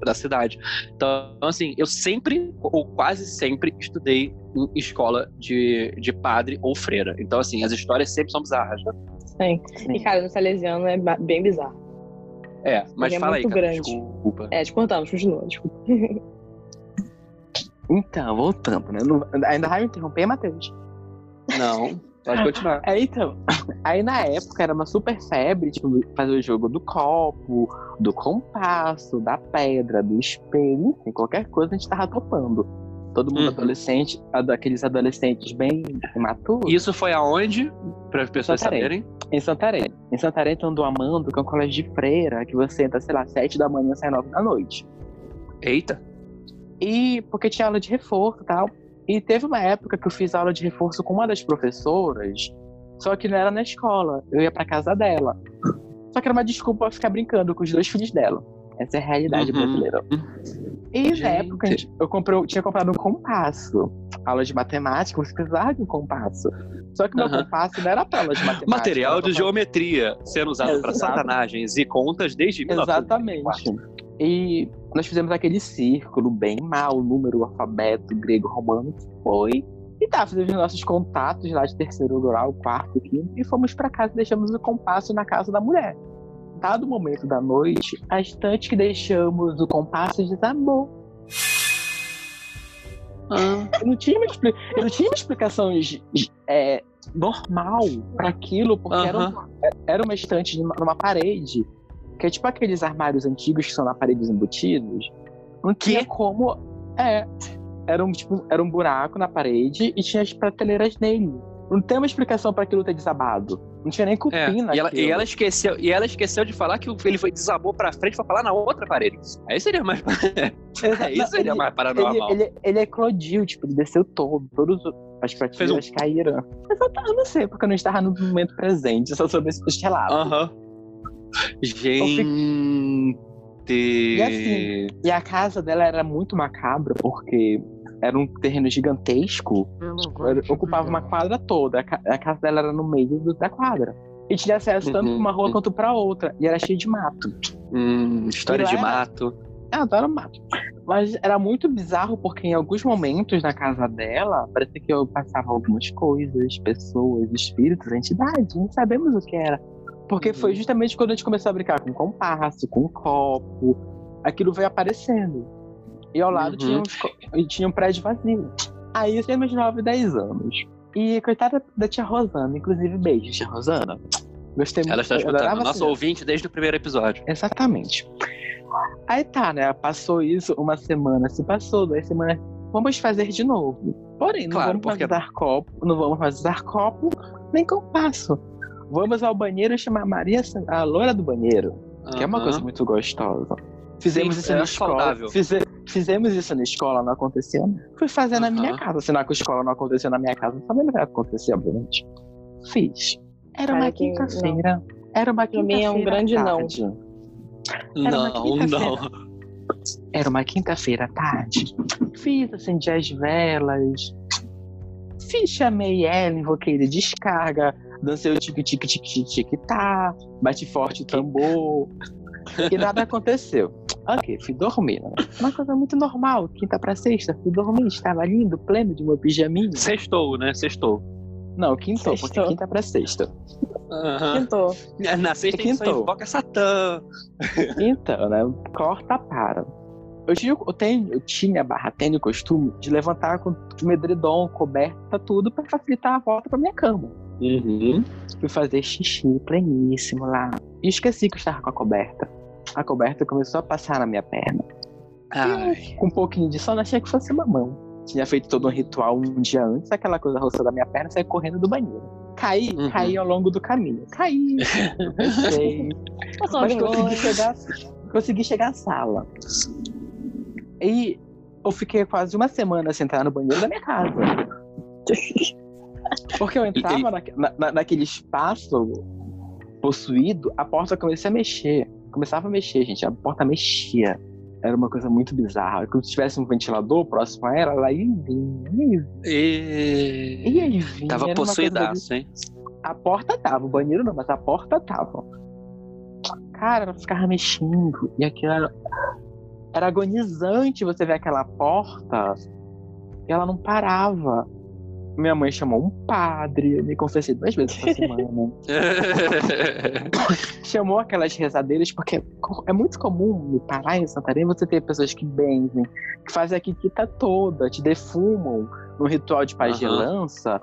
[0.05, 0.59] da cidade.
[0.95, 7.15] Então, assim, eu sempre, ou quase sempre, estudei em escola de, de padre ou freira.
[7.19, 8.93] Então, assim, as histórias sempre são bizarras, né?
[9.41, 9.63] Sim.
[9.95, 11.80] E, cara, no Salesiano é bem bizarro.
[12.65, 13.81] É, mas Ele é fala aí, muito cara, grande.
[13.83, 14.49] desculpa.
[14.51, 15.77] É, te cortamos, continua, desculpa.
[17.93, 19.01] Então, voltando, né?
[19.05, 20.73] Não- ainda vai me interromper, Matheus?
[21.59, 22.81] Não, pode continuar.
[22.87, 23.37] É, então.
[23.83, 27.69] Aí na época era uma super febre, tipo, fazer o jogo do copo,
[27.99, 32.65] do compasso, da pedra, do espelho, enfim, qualquer coisa a gente tava topando.
[33.15, 33.49] Todo mundo Uhum.
[33.49, 35.83] adolescente, a- daqueles adolescentes bem
[36.15, 36.73] imaturos.
[36.73, 37.73] Isso foi aonde?
[38.11, 38.81] Para as pessoas Santarém.
[38.83, 39.05] saberem.
[39.33, 39.85] Em Santarém.
[40.13, 43.01] Em Santarém tem um do Amando, que é um colégio de freira, que você entra,
[43.01, 44.87] sei lá, sete da manhã, sai nove da noite.
[45.63, 46.01] Eita.
[46.81, 48.69] E porque tinha aula de reforço e tal.
[49.09, 52.53] E teve uma época que eu fiz aula de reforço com uma das professoras,
[53.01, 55.37] só que não era na escola, eu ia pra casa dela.
[56.13, 58.43] Só que era uma desculpa pra ficar brincando com os dois filhos dela.
[58.79, 59.59] Essa é a realidade Uhum.
[59.59, 60.05] brasileira.
[60.93, 61.23] E Gente.
[61.23, 63.91] na época gente, eu comprei, eu tinha comprado um compasso.
[64.27, 66.51] Aula de matemática, você precisava de um compasso.
[66.95, 67.45] Só que meu Aham.
[67.45, 68.71] compasso não era pra aula de matemática.
[68.71, 73.63] Material de geometria sendo usado para satanagens e contas desde 1994.
[73.63, 74.01] Exatamente.
[74.19, 79.65] E nós fizemos aquele círculo bem mal, o número, o alfabeto grego, romano, foi.
[80.01, 84.13] E tá, fizemos nossos contatos lá de terceiro grau, quarto, quinto, e fomos pra casa
[84.13, 85.97] e deixamos o compasso na casa da mulher.
[86.61, 90.89] Dado o momento da noite, a estante que deixamos o compasso desabou.
[93.31, 94.27] Ah, Eu não tinha uma,
[94.77, 95.71] eu não tinha uma explicação
[96.49, 96.83] é,
[97.15, 97.81] normal
[98.17, 99.49] para aquilo, porque era, um-
[99.87, 101.65] era uma estante numa, numa parede,
[102.19, 105.11] que é tipo aqueles armários antigos que são na parede embutidos.
[105.63, 106.59] Não tinha como.
[106.99, 107.27] É.
[107.87, 111.33] Era um, tipo, era um buraco na parede e tinha as prateleiras nele.
[111.71, 113.61] Não tem uma explicação para aquilo ter desabado.
[113.83, 114.17] Não tinha nem é.
[114.17, 115.03] cupim E, ela, naquilo.
[115.03, 118.25] e ela esqueceu, e ela esqueceu de falar que ele foi desabou pra frente pra
[118.27, 119.17] falar na outra parede.
[119.49, 120.03] Aí seria mais.
[121.01, 122.31] Aí Não, seria ele- mais paranormal.
[122.31, 126.43] Ele, ele, ele eclodiu, tipo, ele desceu todo, todos os- as prateleiras caíram.
[126.69, 130.15] Mas eu, não sei, porque eu não estava no momento presente, só soube esses relatos.
[130.17, 130.51] Aham.
[131.63, 133.17] Gente.
[133.69, 137.63] E assim, E a casa dela era muito macabra, porque
[138.03, 139.69] era um terreno gigantesco,
[140.27, 141.81] era- ocupava uma quadra toda.
[141.81, 143.95] A, ca- a casa dela era no meio do- da quadra.
[144.29, 145.15] E tinha acesso tanto Uhum.
[145.15, 146.35] pra uma rua quanto pra outra.
[146.39, 147.29] E era cheio de mato.
[147.73, 149.35] Hum, história de era- mato.
[149.73, 150.41] Eu adoro mato.
[150.87, 155.51] Mas era muito bizarro porque em alguns momentos na casa dela, parecia que eu passava
[155.53, 159.61] algumas coisas, pessoas, espíritos, entidades, não sabemos o que era.
[160.09, 160.57] Porque foi Uhum.
[160.57, 163.77] justamente quando a gente começou a brincar com compasso, com copo,
[164.25, 165.47] aquilo veio aparecendo.
[166.15, 166.83] E ao lado Uhum.
[166.83, 168.51] tinha, e tinha um prédio vazio.
[168.95, 170.67] Aí eu tinha meus 9, 10 anos.
[170.97, 173.99] E coitada da tia Rosana, inclusive beijo, tia Rosana.
[174.57, 174.93] Gostei muito.
[174.93, 175.63] Ela está escutando.
[175.63, 177.23] Nosso ouvinte desde o primeiro episódio.
[177.29, 178.11] Exatamente.
[179.07, 179.73] Aí tá, né?
[179.73, 182.39] Passou isso, uma semana se passou, duas semanas.
[182.73, 183.95] Vamos fazer de novo.
[184.19, 187.11] Porém, não Claro, vamos porque- mais usar copo, não vamos mais usar copo,
[187.53, 188.39] nem compasso.
[188.91, 191.75] Vamos ao banheiro chamar Maria, a loira do banheiro,
[192.17, 193.55] que é uma coisa muito gostosa.
[194.01, 194.91] Fizemos Sim, isso é na escola.
[194.99, 195.31] saudável.
[195.31, 195.61] Fize-
[195.91, 197.73] fizemos isso na escola, não aconteceu.
[197.99, 199.01] Fui fazer na minha casa.
[199.01, 202.07] Se na escola não aconteceu na minha casa, não sabendo o que ia acontecer, obviamente.
[202.73, 203.19] Fiz.
[203.57, 204.83] Era uma Cara, que- quinta-feira.
[205.15, 206.45] Era uma mim é um quinta-feira grande não.
[206.45, 206.83] tarde.
[207.97, 208.79] Não, quinta-feira.
[208.79, 209.31] não.
[210.13, 211.75] Era uma quinta-feira à tarde.
[212.17, 214.15] Fiz, acendi as velas.
[215.31, 217.75] Fiz, chamei ela, invoquei de descarga.
[218.03, 220.15] Dancei o tique-tique-tique-tique-tá.
[220.43, 221.89] Bati forte o tambor.
[222.71, 223.73] E nada aconteceu.
[224.09, 225.01] Ok, fui dormir.
[225.03, 225.11] Né?
[225.41, 226.49] Uma coisa muito normal.
[226.49, 227.87] Quinta pra sexta, fui dormir.
[227.87, 229.71] Estava lindo, pleno de meu pijaminha.
[229.75, 230.53] Sextou, né?
[230.55, 231.03] Sextou.
[231.57, 232.49] Não, quintou, porque Sextou.
[232.49, 233.31] quinta pra sexta.
[233.91, 234.41] Aham.
[234.41, 234.77] Tentou.
[235.19, 236.03] Na sexta a gente só Quintou.
[236.03, 237.03] invoca Satã.
[237.79, 238.41] Então, né?
[238.75, 239.67] Corta para.
[240.27, 243.51] Eu tinha, eu, tenho, eu tinha barra, tenho o costume de levantar com
[243.83, 247.11] o edredom, coberta, tudo, pra facilitar a volta pra minha cama.
[247.41, 248.05] Uhum.
[248.39, 250.51] Fui fazer xixi pleníssimo lá.
[250.83, 252.29] E esqueci que eu estava com a coberta.
[252.75, 254.63] A coberta começou a passar na minha perna.
[255.33, 255.95] Ai.
[255.99, 258.03] Com um pouquinho de sono, achei que fosse mamão.
[258.07, 261.23] Tinha feito todo um ritual um dia antes, aquela coisa roçando a minha perna, saí
[261.25, 262.03] correndo do banheiro.
[262.37, 262.91] Caí, Uhum.
[262.91, 264.05] caí ao longo do caminho.
[264.11, 264.57] Caí,
[266.51, 267.55] Mas consegui chegar,
[268.11, 269.27] consegui chegar à sala.
[270.81, 271.19] E
[271.65, 274.15] eu fiquei quase uma semana sem entrar no banheiro da minha casa.
[276.39, 277.23] Porque eu entrava na,
[277.59, 278.91] na- naquele espaço
[279.81, 281.89] possuído, a porta começou a mexer.
[282.11, 283.05] Começava a mexer, gente.
[283.05, 284.19] A porta mexia.
[284.63, 285.87] Era uma coisa muito bizarra.
[285.87, 289.09] Como se tivesse um ventilador próximo a ela, ela ia e vinha.
[289.25, 290.77] e E...
[290.77, 291.09] e vinha.
[291.09, 292.29] Tava Era uma coisa possuidaço, hein?
[292.83, 295.25] a porta tava, o banheiro não, mas a porta tava.
[296.53, 298.13] Cara, ela ficava mexendo.
[298.19, 298.75] E aquilo era,
[299.73, 302.35] era agonizante você ver aquela porta.
[303.29, 304.47] E ela não parava.
[305.21, 308.51] Minha mãe chamou um padre, eu me confessei duas vezes essa semana.
[310.65, 312.23] Chamou aquelas rezadeiras, porque
[312.67, 315.85] é muito comum me parar em Santarém você ter pessoas que benzem,
[316.27, 318.67] que fazem a quiquita toda, te defumam
[318.99, 320.59] no ritual de pagelança.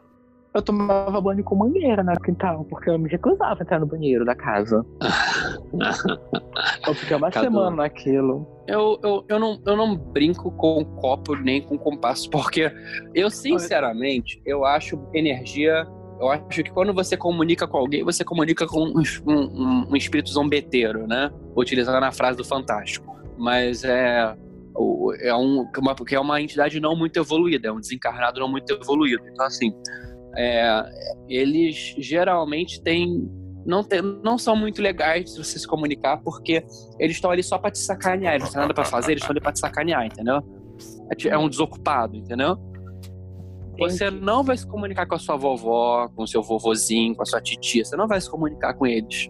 [0.53, 4.25] Eu tomava banho com mangueira no quintal, porque eu me recusava a entrar no banheiro
[4.25, 4.83] da casa.
[6.87, 7.45] Eu fiquei uma Cadu.
[7.45, 8.47] semana naquilo.
[8.67, 12.71] Eu, eu, eu, não, eu não brinco com copo nem com compasso, porque
[13.13, 15.87] eu, sinceramente, eu acho energia.
[16.19, 20.29] Eu acho que quando você comunica com alguém, você comunica com um, um, um espírito
[20.29, 21.31] zombeteiro, né?
[21.55, 23.15] Utilizando a frase do Fantástico.
[23.37, 24.35] Mas é.
[25.21, 28.71] É, um, uma, porque é uma entidade não muito evoluída, é um desencarnado não muito
[28.73, 29.23] evoluído.
[29.27, 29.73] Então, assim,
[30.37, 30.83] é,
[31.27, 33.27] eles geralmente têm.
[33.67, 36.63] Não, tem, não são muito legais se você se comunicar, porque
[36.97, 39.33] eles estão ali só pra te sacanear, eles não têm nada pra fazer, eles estão
[39.33, 40.41] ali pra te sacanear, entendeu?
[41.11, 42.57] É É um desocupado, entendeu?
[43.79, 47.25] Você não vai se comunicar com a sua vovó, com o seu vovozinho, com a
[47.25, 49.29] sua titia, você não vai se comunicar com eles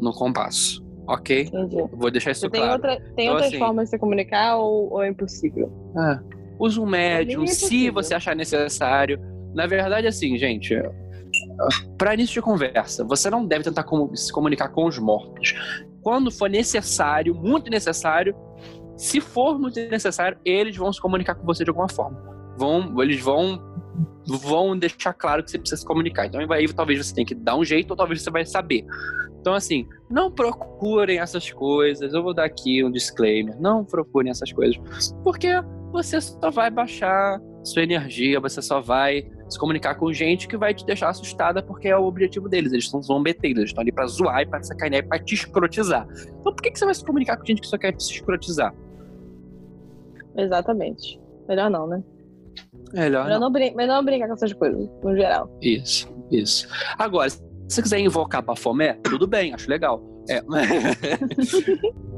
[0.00, 1.42] no compasso, ok?
[1.42, 1.76] Entendi.
[1.92, 2.74] Vou deixar isso tem, claro.
[2.74, 5.72] outra, tem Então, outras assim- formas de se comunicar ou, ou é impossível?
[5.98, 6.20] É.
[6.58, 9.18] Usa um médium, é se você achar necessário.
[9.54, 10.72] Na verdade, assim, gente,
[11.96, 15.54] para início de conversa, você não deve tentar se comunicar com os mortos.
[16.02, 18.34] Quando for necessário, muito necessário,
[18.96, 22.18] se for muito necessário, eles vão se comunicar com você de alguma forma.
[22.56, 23.60] Vão, eles vão
[24.26, 26.26] vão deixar claro que você precisa se comunicar.
[26.26, 28.84] Então aí talvez você tenha que dar um jeito ou talvez você vai saber.
[29.40, 32.14] Então assim, não procurem essas coisas.
[32.14, 33.60] Eu vou dar aqui um disclaimer.
[33.60, 34.76] Não procurem essas coisas,
[35.22, 35.48] porque
[35.92, 40.74] você só vai baixar sua energia, você só vai se comunicar com gente que vai
[40.74, 42.72] te deixar assustada porque é o objetivo deles.
[42.72, 46.06] Eles são zombeteiros, eles estão ali pra zoar e pra sacanear e pra te escrotizar.
[46.40, 48.74] Então por que, que você vai se comunicar com gente que só quer te escrotizar?
[50.36, 51.20] Exatamente.
[51.48, 52.02] Melhor não, né?
[52.92, 55.50] Melhor Melhor não, brin melhor brincar com essas coisas, no geral.
[55.60, 56.68] Isso, isso.
[56.98, 60.02] Agora, se você quiser invocar Bafomé, tudo bem, acho legal.
[60.28, 60.42] É.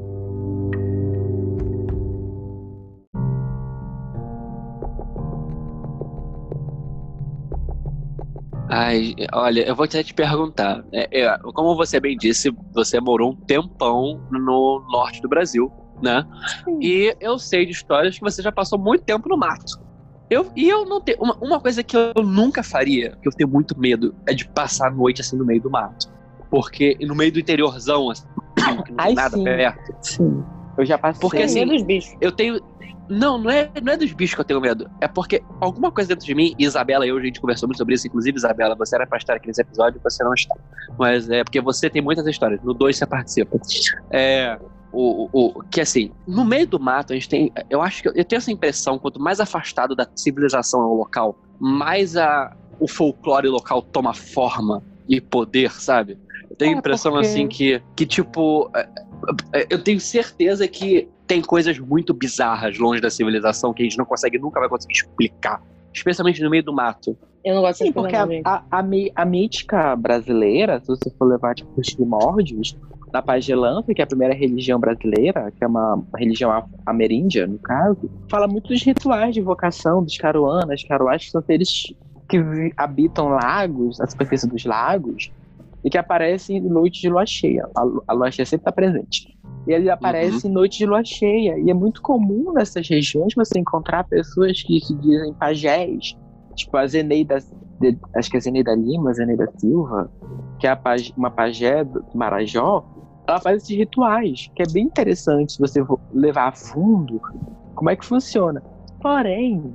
[8.68, 10.84] Ai, olha, eu vou até te perguntar.
[10.92, 15.70] É, é, como você bem disse, você morou um tempão no norte do Brasil,
[16.02, 16.24] né?
[16.80, 19.86] E eu sei de histórias que você já passou muito tempo no mato.
[20.28, 21.18] Eu, e eu não tenho.
[21.20, 24.88] Uma, uma coisa que eu nunca faria, que eu tenho muito medo, é de passar
[24.88, 26.12] a noite assim no meio do mato.
[26.50, 28.26] Porque no meio do interiorzão, assim,
[28.56, 29.44] que não tem Ai, nada sim.
[29.44, 29.94] perto.
[30.02, 30.44] Sim.
[30.76, 31.20] Eu já passei.
[31.20, 32.14] Porque, assim, medo dos bichos.
[32.20, 32.60] Eu tenho.
[33.08, 34.90] Não, não é, não é dos bichos que eu tenho medo.
[35.00, 37.78] É porque alguma coisa dentro de mim, e Isabela e eu, a gente conversou muito
[37.78, 38.06] sobre isso.
[38.06, 40.54] Inclusive, Isabela, você era pra estar aqui nesse episódio, você não está.
[40.98, 42.60] Mas é porque você tem muitas histórias.
[42.62, 43.58] No 2 você participa.
[44.10, 44.58] É.
[44.92, 47.52] O, o, o- que assim, no meio do mato, a gente tem.
[47.68, 51.38] Eu acho que eu tenho essa impressão, quanto mais afastado da civilização é o local,
[51.60, 56.18] mais a, o folclore local toma forma e poder, sabe?
[56.48, 58.70] Eu tenho a É, impressão porque- assim que, que tipo.
[58.74, 58.88] é,
[59.52, 63.98] é, Eu tenho certeza que tem coisas muito bizarras longe da civilização que a gente
[63.98, 65.62] não consegue, nunca vai conseguir explicar.
[65.92, 67.16] Especialmente no meio do mato.
[67.44, 68.84] Eu não gosto Sim, porque a, a, a,
[69.14, 72.76] a mítica brasileira, se você for levar tipo, os primórdios,
[73.12, 78.10] na Pagelança, que é a primeira religião brasileira, que é uma, religião ameríndia, no caso,
[78.28, 80.84] fala muito dos rituais de invocação dos caruanas.
[80.84, 81.94] Caruás que são seres
[82.28, 82.38] que
[82.76, 85.30] habitam lagos, na superfície dos lagos,
[85.86, 87.64] e que aparecem em noites de lua cheia.
[87.76, 89.28] A, a lua cheia sempre está presente.
[89.68, 91.56] E ele aparece em noites de lua cheia.
[91.60, 96.16] E é muito comum nessas regiões você encontrar pessoas que se dizem pajés,
[96.56, 97.38] tipo a Zeneida,
[97.80, 100.10] de- acho que é Zeneida Lima, Zeneida Silva,
[100.58, 100.80] que é a
[101.16, 102.84] uma pajé do Marajó,
[103.28, 107.20] ela faz esses rituais, que é bem interessante se você levar a fundo
[107.76, 108.60] como é que funciona.
[109.00, 109.72] Porém,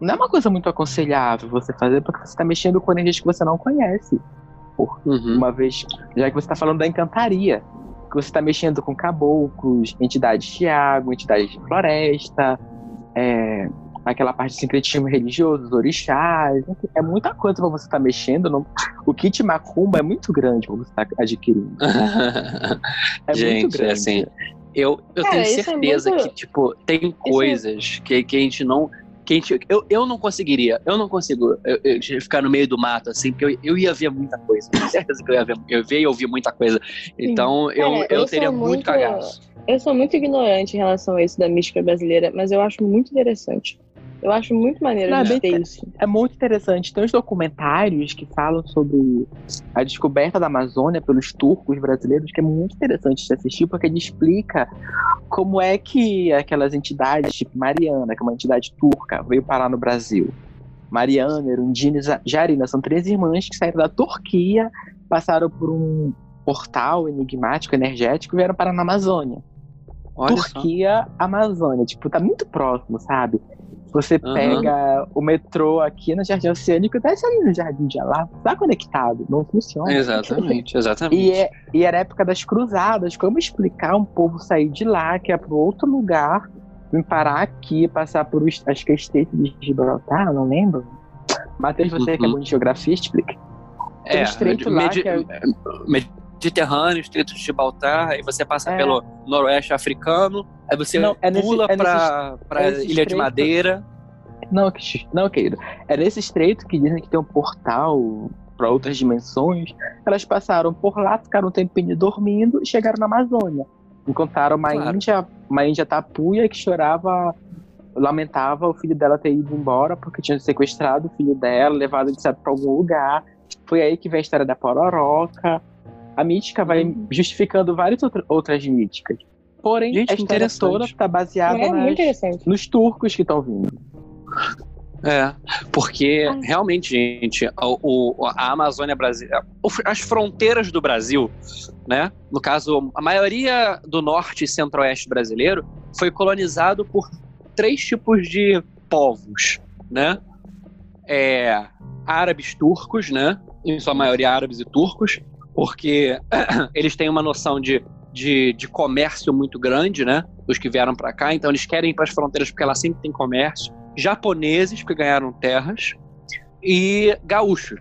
[0.00, 3.26] não é uma coisa muito aconselhável você fazer porque você está mexendo com energias que
[3.26, 4.20] você não conhece.
[4.78, 5.36] Uhum.
[5.36, 5.84] Uma vez,
[6.16, 7.62] já que você está falando da encantaria,
[8.10, 12.58] que você está mexendo com caboclos, entidades de água, entidades de floresta,
[13.14, 13.68] é,
[14.04, 16.62] aquela parte de sincretismo religioso, os orixás,
[16.94, 18.50] é muita coisa para você estar mexendo.
[18.50, 18.66] não-
[19.06, 21.76] O kit macumba é muito grande para você estar adquirindo.
[23.26, 23.92] É muito Gente, grande.
[23.92, 24.26] assim,
[24.74, 28.64] eu, eu Cara, tenho é certeza muito- que, tipo, tem coisas que, que a gente
[28.64, 28.90] não.
[29.24, 32.68] Que a gente, eu, eu não conseguiria, eu não consigo eu- eu ficar no meio
[32.68, 34.68] do mato, assim, porque eu, eu ia ver muita coisa.
[34.70, 36.78] Tenho certeza que eu ia ver, eu ver e ouvir muita coisa.
[37.18, 39.40] Então, eu, Cara, eu eu teria sou muito muito- cagaço.
[39.66, 43.10] Eu sou muito ignorante em relação a isso da mística brasileira, mas eu acho muito
[43.12, 43.78] interessante.
[44.22, 45.86] Eu acho muito maneiro Não, a é gente bem ter isso.
[45.98, 46.92] É muito interessante.
[46.92, 49.28] Tem uns documentários que falam sobre
[49.74, 53.98] a descoberta da Amazônia pelos turcos brasileiros, que é muito interessante de assistir, porque ele
[53.98, 54.66] explica
[55.28, 59.76] como é que aquelas entidades, tipo Mariana, que é uma entidade turca, veio parar no
[59.76, 60.32] Brasil.
[60.90, 64.70] Mariana, Erundina e Jarina são três irmãs que saíram da Turquia,
[65.08, 66.12] passaram por um
[66.44, 69.42] portal enigmático, energético e vieram parar na Amazônia.
[70.16, 70.42] Olha só.
[70.42, 73.40] Turquia, Amazônia, tipo, tá muito próximo, sabe?
[73.94, 74.34] Você Aham.
[74.34, 78.28] pega o metrô aqui no Jardim Oceânico desce ali no Jardim de lá.
[78.42, 79.92] Tá conectado, não funciona.
[79.92, 81.14] Exatamente, exatamente.
[81.14, 83.16] E, é, e era época das cruzadas.
[83.16, 86.42] Como explicar um povo sair de lá, que é para outro lugar,
[86.92, 90.84] vir parar aqui, passar por, os- acho que é Estreito de Gibraltar, não lembro.
[91.60, 92.32] Matheus, você que é Uhum.
[92.34, 93.34] bom de geografia, explica.
[94.10, 95.24] Tem um estreito lá Medi- que é-
[96.44, 98.76] Mediterrâneo, Estreito de Gibraltar, aí você passa É.
[98.76, 103.16] pelo noroeste africano, aí você Não, é pula é pra é Ilha de estreito.
[103.16, 103.84] Madeira.
[104.52, 104.70] Não,
[105.12, 105.56] não, querido.
[105.88, 109.74] É nesse estreito que dizem que tem um portal para outras dimensões.
[110.06, 113.64] Elas passaram por lá, ficaram um tempinho dormindo e chegaram na Amazônia.
[114.06, 114.94] Encontraram uma Claro.
[114.96, 117.34] índia, uma índia tapuia que chorava,
[117.96, 122.16] lamentava o filho dela ter ido embora porque tinha sequestrado o filho dela, levado ele
[122.20, 123.24] para algum lugar.
[123.66, 125.62] Foi aí que vem a história da pororoca.
[126.16, 127.06] A mítica vai Uhum.
[127.10, 129.18] justificando várias outra- outras míticas.
[129.62, 133.68] Porém, Gente, a história toda está baseada É nas- nos turcos que estão vindo.
[135.02, 135.34] É,
[135.70, 139.42] porque realmente, gente, o, o- a Amazônia brasileira,
[139.84, 141.30] as fronteiras do Brasil,
[141.86, 142.10] né?
[142.32, 145.64] No caso, a maioria do norte e centro-oeste brasileiro
[145.98, 147.08] foi colonizado por
[147.54, 149.58] três tipos de povos,
[149.90, 150.18] né?
[151.06, 151.66] É,
[152.06, 153.38] árabes turcos, né?
[153.64, 155.20] Em sua maioria árabes e turcos,
[155.54, 156.18] porque
[156.74, 160.24] eles têm uma noção de, de, de comércio muito grande, né?
[160.48, 163.00] Os que vieram para cá, então eles querem ir para as fronteiras porque lá sempre
[163.00, 165.94] tem comércio japoneses que ganharam terras
[166.62, 167.80] e gaúchos,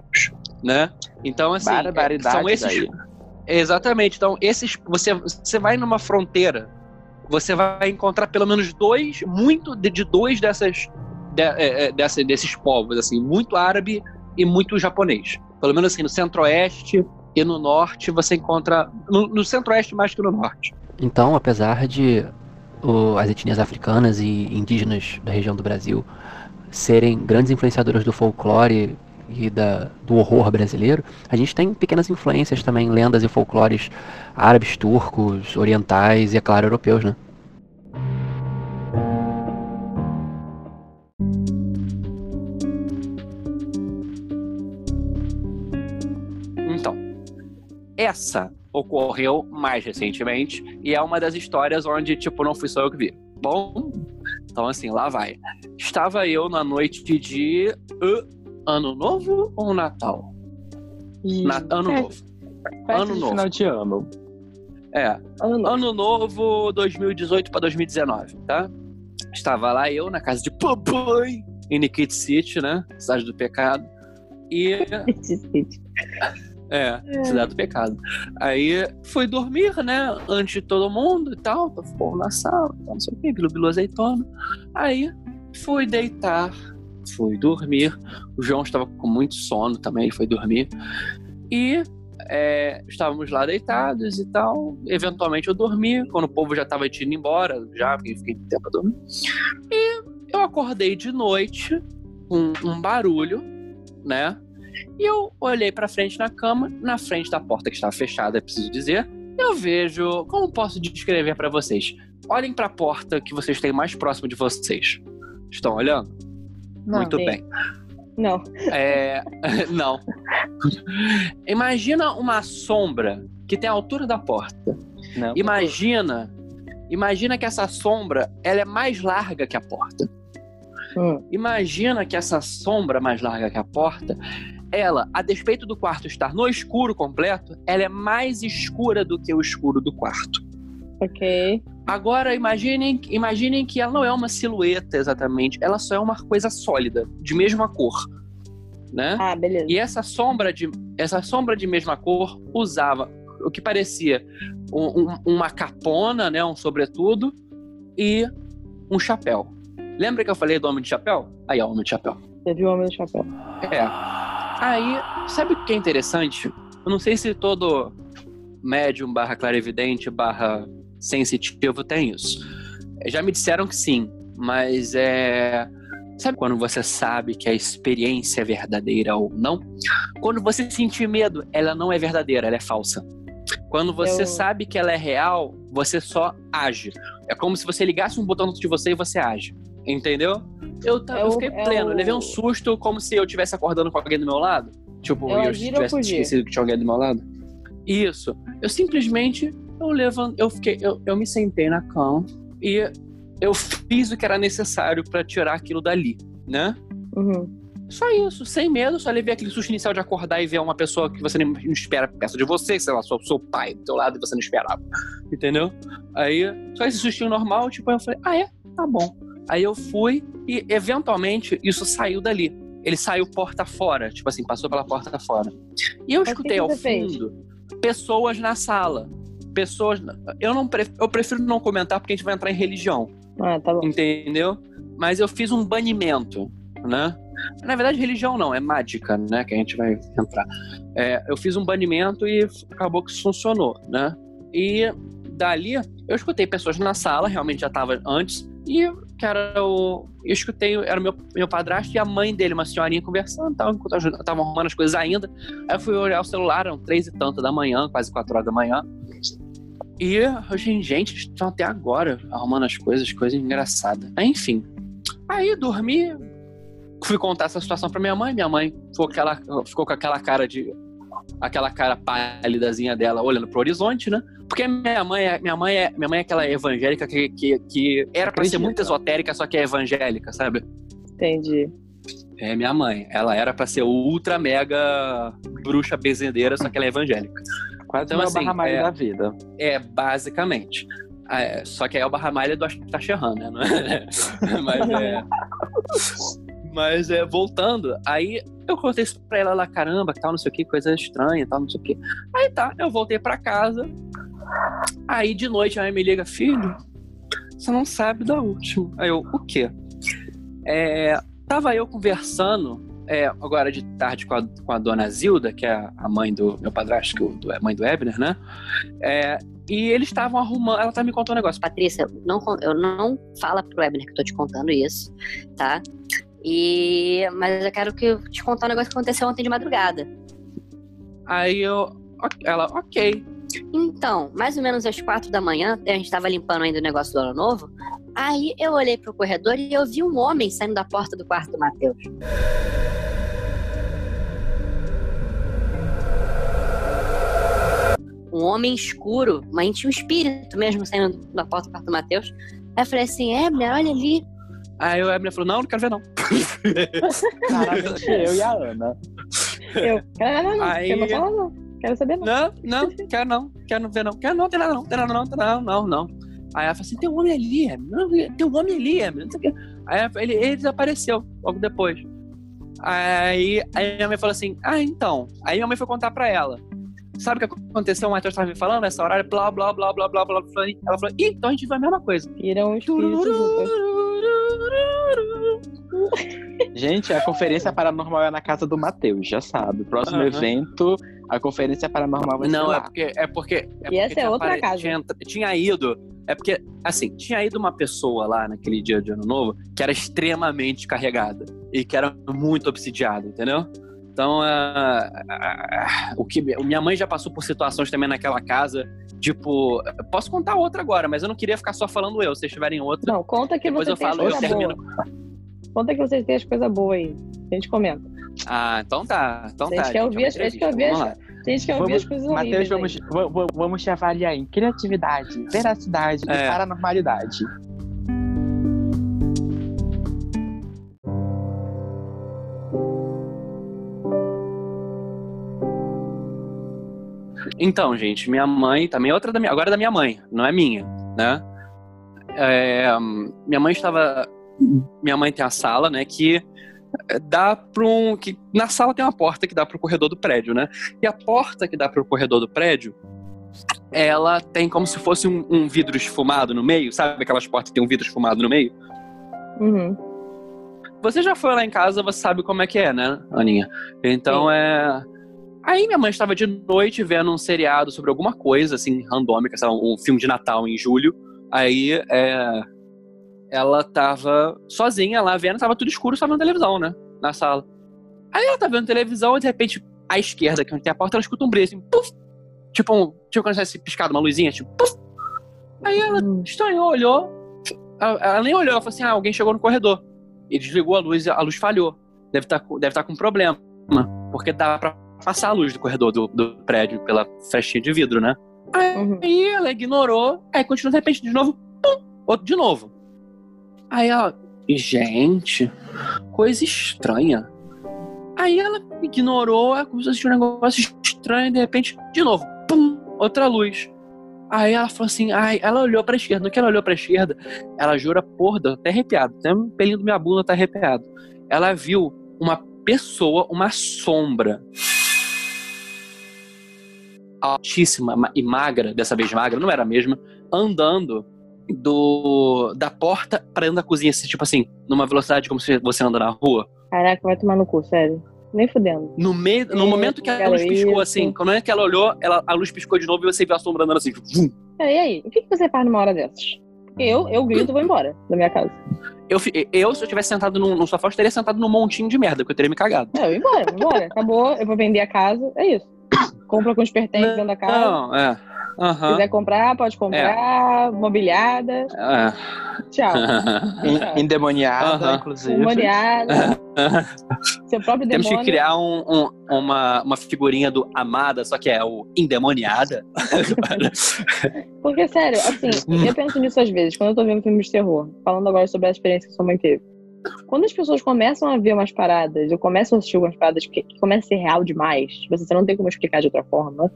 [0.63, 0.89] né?
[1.23, 2.89] Então assim, Barbaridade são esses daí.
[3.45, 4.15] Exatamente.
[4.15, 6.69] Então, esses você você vai numa fronteira,
[7.27, 10.77] você vai encontrar pelo menos dois, muito de, de dois dessas
[11.33, 14.01] de- é, é, dessa- desses povos assim, muito árabe
[14.37, 15.37] e muito japonês.
[15.59, 17.03] Pelo menos assim, no centro-oeste
[17.35, 20.73] e no norte você encontra no, no centro-oeste mais que no norte.
[21.01, 22.25] Então, apesar de
[22.81, 26.05] o- as etnias africanas e indígenas da região do Brasil
[26.71, 28.97] serem grandes influenciadoras do folclore
[29.29, 33.89] e da, do horror brasileiro, a gente tem pequenas influências também, lendas e folclores
[34.35, 37.15] árabes, turcos, orientais e, é claro, europeus, né?
[48.03, 52.91] Essa ocorreu mais recentemente e é uma das histórias onde, tipo, não fui só eu
[52.91, 53.13] que vi.
[53.41, 53.91] Bom,
[54.49, 55.37] então assim, lá vai.
[55.77, 58.27] Estava eu na noite de uh,
[58.67, 60.33] Ano Novo ou Natal?
[61.23, 62.23] Na- ano É, Novo.
[62.89, 63.29] Ano novo.
[63.29, 64.09] final de ano.
[64.93, 68.69] É, Ano Ano Novo 2018 para 2019, tá?
[69.33, 72.85] Estava lá eu na casa de papai, em Nikit City, né?
[72.99, 73.83] Cidade do Pecado.
[74.51, 74.77] E
[76.73, 77.95] É, Cidade do Pecado.
[78.41, 80.17] Aí fui dormir, né?
[80.27, 81.71] Antes de todo mundo e tal.
[81.83, 84.25] Ficou na sala, não sei o quê, bilu, bilu azeitona.
[84.73, 85.11] Aí
[85.57, 86.51] fui deitar,
[87.15, 87.95] fui dormir.
[88.35, 90.67] O João estava com muito sono também, ele foi dormir.
[91.51, 91.83] E
[92.27, 94.75] é, estávamos lá deitados e tal.
[94.87, 98.71] Eventualmente eu dormi, quando o povo já estava indo embora, já, fiquei muito tempo pra
[98.71, 98.95] dormir.
[99.71, 100.03] E
[100.33, 101.79] eu acordei de noite
[102.27, 103.43] com um barulho,
[104.03, 104.39] né?
[104.99, 108.71] E eu olhei pra frente na cama, na frente da porta que estava fechada, preciso
[108.71, 109.07] dizer.
[109.37, 111.95] Eu vejo, como posso descrever pra vocês?
[112.29, 115.01] Olhem pra porta que vocês têm mais próximo de vocês.
[115.51, 116.15] Estão olhando?
[116.85, 117.25] Não, Muito sim.
[117.25, 117.43] bem.
[118.17, 118.43] Não.
[118.71, 119.23] É,
[119.71, 119.99] não.
[121.47, 124.77] Imagina uma sombra que tem a altura da porta.
[125.17, 125.33] Não.
[125.35, 126.33] Imagina,
[126.89, 130.09] imagina que essa sombra, ela é mais larga que a porta.
[130.95, 131.23] Hum.
[131.31, 134.17] Imagina que essa sombra mais larga que a porta,
[134.73, 139.33] ela, a despeito do quarto estar no escuro completo, ela é mais escura do que
[139.33, 140.41] o escuro do quarto.
[140.99, 141.61] Ok.
[141.85, 146.49] Agora imaginem, imaginem que ela não é uma silhueta exatamente, ela só é uma coisa
[146.49, 147.93] sólida, de mesma cor,
[148.91, 149.17] né?
[149.19, 149.65] Ah, beleza.
[149.69, 153.09] E essa sombra de essa sombra de mesma cor usava
[153.45, 154.25] o que parecia
[154.71, 157.33] um- um- uma capona, né, um sobretudo
[157.97, 158.25] e
[158.89, 159.47] um chapéu.
[159.99, 161.27] Lembra que eu falei do homem de chapéu?
[161.47, 162.15] Aí, ó, o homem de chapéu.
[162.55, 163.25] Viu o Homem do Chapéu.
[163.71, 163.87] É.
[164.63, 166.47] Aí, sabe o que é interessante?
[166.47, 167.91] Eu não sei se todo
[168.63, 170.65] médium barra clarividente barra
[170.99, 172.39] sensitivo tem isso.
[173.07, 175.67] Já me disseram que sim, mas é.
[176.17, 179.59] Sabe quando você sabe que a experiência é verdadeira ou não?
[180.21, 183.05] Quando você sentir medo, ela não é verdadeira, ela é falsa.
[183.69, 186.91] Quando você Eu- sabe que ela é real, você só age.
[187.27, 189.53] É como se você ligasse um botão dentro de você e você age.
[189.85, 190.41] Entendeu?
[190.83, 193.55] Eu, É eu o- fiquei é pleno, o- levei um susto como se eu estivesse
[193.55, 194.71] acordando com alguém do meu lado.
[195.01, 197.21] Tipo, eu ou tivesse esquecido que tinha alguém do meu lado.
[197.85, 198.35] Isso.
[198.61, 202.25] Eu simplesmente, eu levanto, eu fiquei, eu, eu me sentei na cama
[202.61, 202.89] e
[203.41, 206.17] eu fiz o que era necessário pra tirar aquilo dali,
[206.47, 206.75] né?
[207.15, 207.61] Uhum.
[207.89, 211.11] Só isso, sem medo, só levei aquele susto inicial de acordar e ver uma pessoa
[211.11, 214.17] que você não espera perto de você, sei lá, seu, seu pai do teu lado
[214.17, 214.81] e você não esperava.
[215.31, 215.71] Entendeu?
[216.15, 216.43] Aí,
[216.75, 218.47] só esse sustinho normal, tipo, eu falei, ah, é?
[218.75, 219.15] Tá bom.
[219.49, 222.55] Aí eu fui e, eventualmente, isso saiu dali.
[222.83, 225.51] Ele saiu porta fora, tipo assim, passou pela porta fora.
[226.07, 227.13] E eu Mas escutei ao fez?
[227.15, 227.33] fundo
[227.81, 229.09] pessoas na sala.
[229.53, 230.01] Pessoas.
[230.39, 233.59] Eu não pre- eu prefiro não comentar porque a gente vai entrar em religião Ah,
[233.59, 233.85] tá bom.
[233.85, 234.57] entendeu?
[234.97, 236.51] Mas eu fiz um banimento,
[236.83, 237.15] né?
[237.63, 239.43] Na verdade, religião não, é mágica, né?
[239.43, 240.45] Que a gente vai entrar.
[240.95, 244.15] É, eu fiz um banimento e acabou que isso funcionou, né?
[244.53, 244.91] E
[245.31, 248.83] dali, eu escutei pessoas na sala, realmente já estava antes, e
[249.17, 250.09] que era o.
[250.23, 254.05] Eu escutei, era meu, meu padrasto e a mãe dele, uma senhorinha conversando, tal, enquanto
[254.05, 255.29] eu tava arrumando as coisas ainda.
[255.69, 258.45] Aí eu fui olhar o celular, eram três e tanto da manhã, quase quatro horas
[258.45, 258.83] da manhã.
[259.99, 264.11] E eu gente, eles estão até agora arrumando as coisas, coisa engraçada.
[264.19, 264.63] Enfim.
[265.29, 266.15] Aí dormi,
[267.05, 268.33] fui contar essa situação pra minha mãe.
[268.33, 269.35] Minha mãe ficou, aquela,
[269.65, 270.73] ficou com aquela cara de.
[271.39, 274.21] aquela cara pálidazinha dela olhando pro horizonte, né?
[274.53, 278.07] Porque minha mãe é, minha mãe é, minha mãe é aquela evangélica que, que, que
[278.13, 280.63] era pra ser muito esotérica, só que é evangélica, sabe?
[281.13, 281.67] Entendi.
[282.37, 283.07] É minha mãe.
[283.09, 285.33] Ela era pra ser ultra mega
[285.63, 287.41] bruxa bezendeira, só que ela é evangélica.
[287.87, 289.31] Quase Então, uma assim, barra é- da vida.
[289.57, 290.85] É, basicamente.
[291.27, 293.49] Ah, é, só que aí é o Barra Malha do Astacherran, né?
[294.51, 294.61] É?
[294.61, 295.23] Mas é.
[296.73, 300.51] Mas é, voltando, aí eu contei isso pra ela lá, caramba, que tal, não sei
[300.51, 301.97] o que, coisa estranha, tal, não sei o que.
[302.35, 303.87] Aí tá, eu voltei pra casa.
[305.07, 306.75] Aí de noite a mãe me liga, filho,
[307.57, 308.91] você não sabe da última.
[308.97, 309.69] Aí eu, o quê?
[310.65, 315.65] É, tava eu conversando, é, agora de tarde com a, com a dona Zilda, que
[315.65, 318.35] é a- mãe do meu padrasto, que do, a mãe do Ebner, né?
[319.01, 319.37] É,
[319.69, 321.59] e eles estavam arrumando, ela tá me contando um negócio.
[321.61, 325.13] Patrícia, não, eu não fala pro Webner que eu tô te contando isso,
[325.55, 325.81] tá?
[326.43, 330.05] E, mas eu quero que eu te contar um negócio que aconteceu ontem de madrugada.
[331.25, 331.89] Aí eu,
[332.43, 333.25] ela, ok.
[333.73, 337.13] Então, mais ou menos às quatro da manhã, a gente tava limpando ainda o negócio
[337.13, 337.69] do ano novo.
[338.15, 341.51] Aí eu olhei pro corredor e eu vi um homem saindo da porta do quarto
[341.51, 341.97] do Matheus.
[348.31, 352.33] Um homem escuro, mas tinha um espírito mesmo saindo da porta do quarto do Matheus.
[352.75, 354.25] Aí eu falei assim: é, mulher, olha ali.
[354.79, 356.01] Aí o Ebner falou, não, não quero ver não.
[357.47, 358.97] Claramente eu e a Ana.
[359.75, 360.01] Eu.
[360.19, 360.63] Não, não.
[360.63, 361.53] Aí- Quero não falar, não.
[361.83, 362.25] Quero saber, não.
[362.25, 365.23] Não, não, quero não, quero ver não, quero não, tem nada não, tem nada não,
[365.25, 366.07] tem nada não, não.
[366.55, 369.25] Aí ela falou assim, tem um homem ali, Ebner, não, tem um homem ali, Ebner,
[369.25, 369.53] não sei o quê.
[369.87, 371.99] Aí ela- ele, ele desapareceu logo depois.
[372.79, 375.27] Aí, aí minha mãe falou assim, ah, então.
[375.45, 376.57] Aí minha mãe foi contar pra ela.
[377.19, 378.07] Sabe o que aconteceu?
[378.07, 380.65] O Matheus tava me falando nessa horário, blá, blá, blá, blá, blá, blá, blá.
[380.87, 382.31] Ela falou, ih, então a gente viu a mesma coisa.
[382.39, 383.69] Viram juntas.
[386.75, 389.83] Gente, a conferência paranormal é na casa do Matheus, já sabe.
[389.85, 390.27] Próximo Aham.
[390.27, 390.95] evento,
[391.35, 392.81] a conferência paranormal vai ser Não, é lá.
[392.81, 393.11] porque.
[393.15, 394.77] É porque, é porque essa é tinha outra apare- casa.
[394.77, 395.99] Tinha, tinha ido.
[396.27, 399.91] É porque, assim, tinha ido uma pessoa lá naquele dia de ano novo que era
[399.91, 403.65] extremamente carregada e que era muito obsidiada, entendeu?
[404.11, 408.87] Então, ah, ah, o que minha mãe já passou por situações também naquela casa,
[409.19, 409.81] tipo,
[410.11, 412.33] posso contar outra agora, mas eu não queria ficar só falando eu.
[412.35, 414.75] Se vocês tiverem outra, Não, conta que depois você eu falo, eu coisas termino.
[414.75, 415.07] boas.
[415.73, 417.15] Conta que vocês têm as coisas boas aí.
[417.51, 418.01] A gente comenta.
[418.47, 419.91] Ah, então tá, então A gente tá.
[419.91, 421.83] quer gente, ouvir é uma as- gente quer entrevista, ouvir vamos as- gente quer ouvir
[421.91, 422.69] Vamos- as coisas Matheus, horríveis.
[422.69, 423.09] vamos, aí.
[423.09, 426.45] va- va- vamos te avaliar em criatividade, veracidade É.
[426.45, 427.43] e paranormalidade.
[437.59, 440.45] Então, gente, minha mãe, também é outra da minha, agora é da minha mãe, não
[440.45, 440.85] é minha,
[441.17, 441.41] né?
[442.35, 442.87] É,
[443.45, 444.25] minha mãe estava,
[445.03, 446.43] minha mãe tem a sala, né, que é,
[447.23, 450.17] dá para um, que na sala tem uma porta que dá para o corredor do
[450.17, 450.67] prédio, né?
[451.01, 452.95] E a porta que dá para o corredor do prédio,
[453.91, 457.75] ela tem como se fosse um, um vidro esfumado no meio, sabe aquelas portas que
[457.75, 458.71] tem um vidro esfumado no meio?
[459.59, 459.95] Uhum.
[461.01, 463.67] Você já foi lá em casa, você sabe como é que é, né, Aninha?
[464.03, 465.03] Então é.
[465.61, 469.71] Aí minha mãe estava de noite vendo um seriado sobre alguma coisa, assim, randômica, lá,
[469.71, 471.13] um filme de Natal em julho.
[471.51, 472.63] Aí é.
[473.53, 476.91] Ela tava sozinha lá vendo, tava tudo escuro, só vendo televisão, né?
[477.21, 477.63] Na sala.
[478.33, 479.79] Aí ela tá vendo televisão e de repente,
[480.09, 482.11] à esquerda, que onde tem a porta, ela escuta um brilho assim, puf!
[482.71, 484.95] Tipo, um, tipo quando tivesse piscado uma luzinha, tipo, puf!
[485.83, 486.41] Aí ela Hum.
[486.43, 487.29] estranhou, olhou.
[487.99, 490.03] Ela, ela nem olhou, ela falou assim: ah, alguém chegou no corredor.
[490.49, 491.95] E desligou a luz a luz falhou.
[492.31, 493.57] Deve estar deve tá com problema.
[494.31, 498.19] Porque dá pra passar a luz do corredor do, do prédio pela frestinha de vidro,
[498.19, 498.33] né?
[498.97, 499.19] Uhum.
[499.21, 502.91] Aí ela ignorou, aí continua de repente de novo, pum, outro de novo.
[503.93, 504.35] Aí ela,
[504.67, 505.71] gente,
[506.31, 507.47] coisa estranha.
[508.35, 512.43] Aí ela ignorou, ela começou a assistir um negócio estranho e de repente, de novo,
[512.67, 513.87] pum, outra luz.
[514.49, 516.43] Aí ela falou assim, ai, ela olhou pra esquerda.
[516.43, 517.37] No que ela olhou pra esquerda,
[517.77, 519.35] ela jura, porra, até arrepiado.
[519.37, 521.03] Até um pelinho do minha bunda tá arrepiado.
[521.47, 524.63] Ela viu uma pessoa, uma sombra
[527.39, 530.17] altíssima ma- e magra, dessa vez magra, não era a mesma,
[530.51, 531.23] andando
[531.69, 536.03] do da porta pra dentro da cozinha, assim, tipo assim, numa velocidade como se você
[536.03, 536.67] anda na rua.
[536.91, 538.21] Caraca, vai tomar no cu, sério.
[538.53, 539.11] Nem fudendo.
[539.17, 542.13] No meio, no É, momento que a luz piscou assim, quando é que ela olhou,
[542.21, 544.11] ela, a luz piscou de novo e você viu a sombra andando assim.
[544.11, 544.49] vum.
[544.77, 545.23] Cara, e aí?
[545.25, 546.59] O que, que você faz numa hora dessas?
[546.99, 548.71] Eu, eu grito e vou embora da minha casa.
[549.27, 549.39] Eu,
[549.71, 552.37] eu, se eu tivesse sentado num, num sofá, eu teria sentado num montinho de merda,
[552.43, 553.09] porque eu teria me cagado.
[553.15, 554.05] Não, eu vou embora, vou embora.
[554.05, 555.51] Acabou, eu vou vender a casa.
[555.55, 555.87] É isso.
[556.47, 557.79] Compra com os pertences dentro da casa.
[557.79, 558.39] Não, é.
[558.75, 559.11] Se Aham.
[559.11, 560.91] quiser comprar, pode comprar.
[560.91, 561.87] Mobiliada.
[561.95, 562.33] É.
[562.89, 563.13] Tchau.
[564.15, 565.57] En- Endemoniada, inclusive.
[565.57, 566.59] Mobiliada.
[567.67, 568.45] Seu próprio Temos demônio.
[568.45, 573.05] que criar um- um- uma, uma figurinha do Amada, só que é o Endemoniada.
[574.81, 575.69] Porque, sério, assim,
[576.07, 578.87] eu penso nisso às vezes, quando eu tô vendo filmes de terror, falando agora sobre
[578.87, 579.81] a experiência que sua mãe teve.
[580.47, 583.83] Quando as pessoas começam a ver umas paradas, ou começam a assistir umas paradas que,
[583.83, 586.43] que começam a ser real demais, tipo assim, você não tem como explicar de outra
[586.45, 586.91] forma,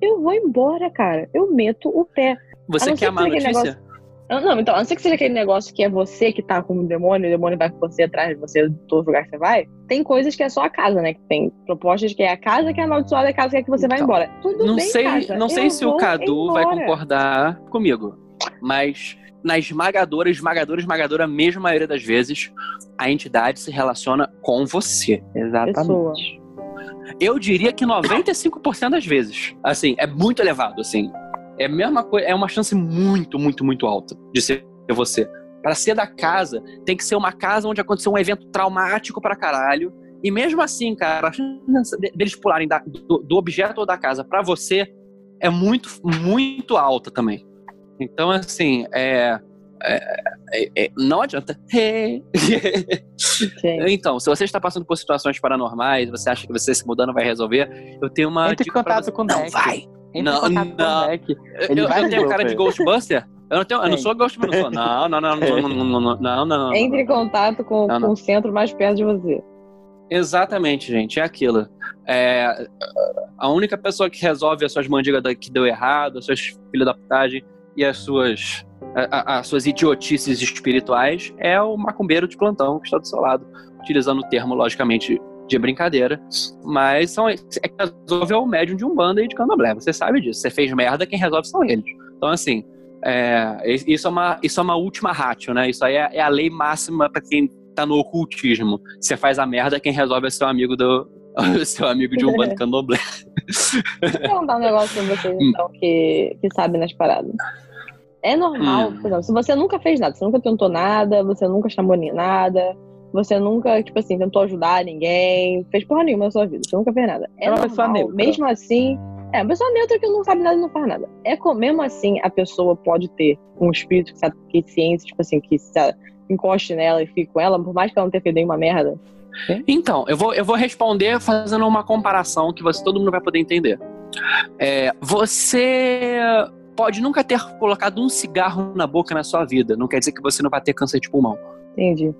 [0.00, 1.28] eu vou embora, cara.
[1.34, 2.36] Eu meto o pé.
[2.68, 3.80] Você não quer amar a notícia?
[4.28, 6.62] Ah, Não, então, a não ser que seja aquele negócio que é você que tá
[6.62, 9.38] com o demônio, o demônio vai com você atrás de você, todo lugar que você
[9.38, 9.66] vai.
[9.88, 11.14] Tem coisas que é só a casa, né?
[11.14, 13.62] Que tem propostas que é a casa que é amaldiçoada, é a casa que é
[13.64, 14.30] que você vai Então, embora.
[14.40, 15.36] Tudo Não bem, sei, casa.
[15.36, 16.80] não sei eu se o Cadu vai embora.
[16.80, 18.16] concordar comigo,
[18.62, 22.52] mas na esmagadora, esmagadora, esmagadora, mesmo maioria das vezes,
[22.96, 25.20] a entidade se relaciona com você.
[25.34, 25.74] Exatamente.
[25.74, 26.12] Pessoa.
[27.18, 29.54] Eu diria que 95% das vezes.
[29.64, 31.10] Assim, é muito elevado, assim.
[31.58, 35.28] É a mesma coisa, é uma chance muito, muito, muito alta de ser você.
[35.62, 39.36] Pra ser da casa, tem que ser uma casa onde aconteceu um evento traumático pra
[39.36, 39.92] caralho.
[40.24, 43.98] E mesmo assim, cara, a chance de- deles pularem da- do, do objeto ou da
[43.98, 44.86] casa pra você
[45.40, 47.46] é muito, muito alta também.
[48.00, 49.38] Então, assim, é.
[49.82, 51.58] É, é, não adianta.
[53.88, 57.24] então, se você está passando por situações paranormais, você acha que você se mudando vai
[57.24, 58.52] resolver, eu tenho uma.
[58.52, 59.84] Entre em contato com o Não vai!
[60.14, 61.12] Entre não, não.
[61.12, 63.26] Ele eu, vai eu tenho cara de Ghostbuster?
[63.50, 65.08] Eu não, tenho, eu não sou Ghostbuster, não.
[65.08, 68.08] Não, não, não, não, não, não, não, não Entre em contato com, não, não.
[68.08, 69.42] com o centro mais perto de você.
[70.10, 71.68] Exatamente, gente, é aquilo.
[72.06, 72.66] É,
[73.38, 76.94] a única pessoa que resolve as suas mandigas que deu errado, as suas filhas da
[76.94, 77.44] putagem,
[77.76, 78.64] e as suas
[78.94, 83.20] a- a- as suas idiotices espirituais é o macumbeiro de plantão que está do seu
[83.20, 83.46] lado,
[83.80, 86.20] utilizando o termo logicamente de brincadeira,
[86.64, 87.42] mas são é que
[87.78, 89.74] resolve é o médium de um banda e de candomblé.
[89.74, 90.40] Você sabe disso.
[90.40, 91.84] Você fez merda, quem resolve são eles.
[92.16, 92.64] Então assim,
[93.04, 95.68] é, isso é uma isso é uma última ratio, né?
[95.68, 98.80] Isso aí é, é a lei máxima para quem tá no ocultismo.
[99.00, 101.08] Você faz a merda, quem resolve é seu amigo do
[101.64, 102.98] seu amigo de um bando candomblé.
[103.46, 103.78] Deixa
[104.16, 105.50] eu perguntar um negócio pra vocês, Hum.
[105.50, 107.32] então, que, que sabem nas paradas.
[108.22, 108.96] É normal, Hum.
[108.96, 112.12] por exemplo, se você nunca fez nada, você nunca tentou nada, você nunca chamou nem
[112.12, 112.76] nada,
[113.12, 116.92] você nunca, tipo assim, tentou ajudar ninguém, fez porra nenhuma na sua vida, você nunca
[116.92, 117.28] fez nada.
[117.38, 118.14] É, É uma normal, pessoa neutra.
[118.14, 118.98] Mesmo assim,
[119.32, 121.08] é uma pessoa neutra que não sabe nada e não faz nada.
[121.24, 125.40] É mesmo assim, a pessoa pode ter um espírito que, sabe, que ciência, tipo assim,
[125.40, 125.72] que se
[126.28, 128.98] encoste nela e fique com ela, por mais que ela não tenha feito nenhuma merda.
[129.66, 133.38] Então, eu vou, eu vou responder fazendo uma comparação que você, todo mundo vai poder
[133.38, 133.78] entender.
[134.58, 136.18] É, você
[136.76, 139.76] pode nunca ter colocado um cigarro na boca na sua vida.
[139.76, 141.38] Não quer dizer que você não vai ter câncer de pulmão.
[141.72, 142.14] Entendi.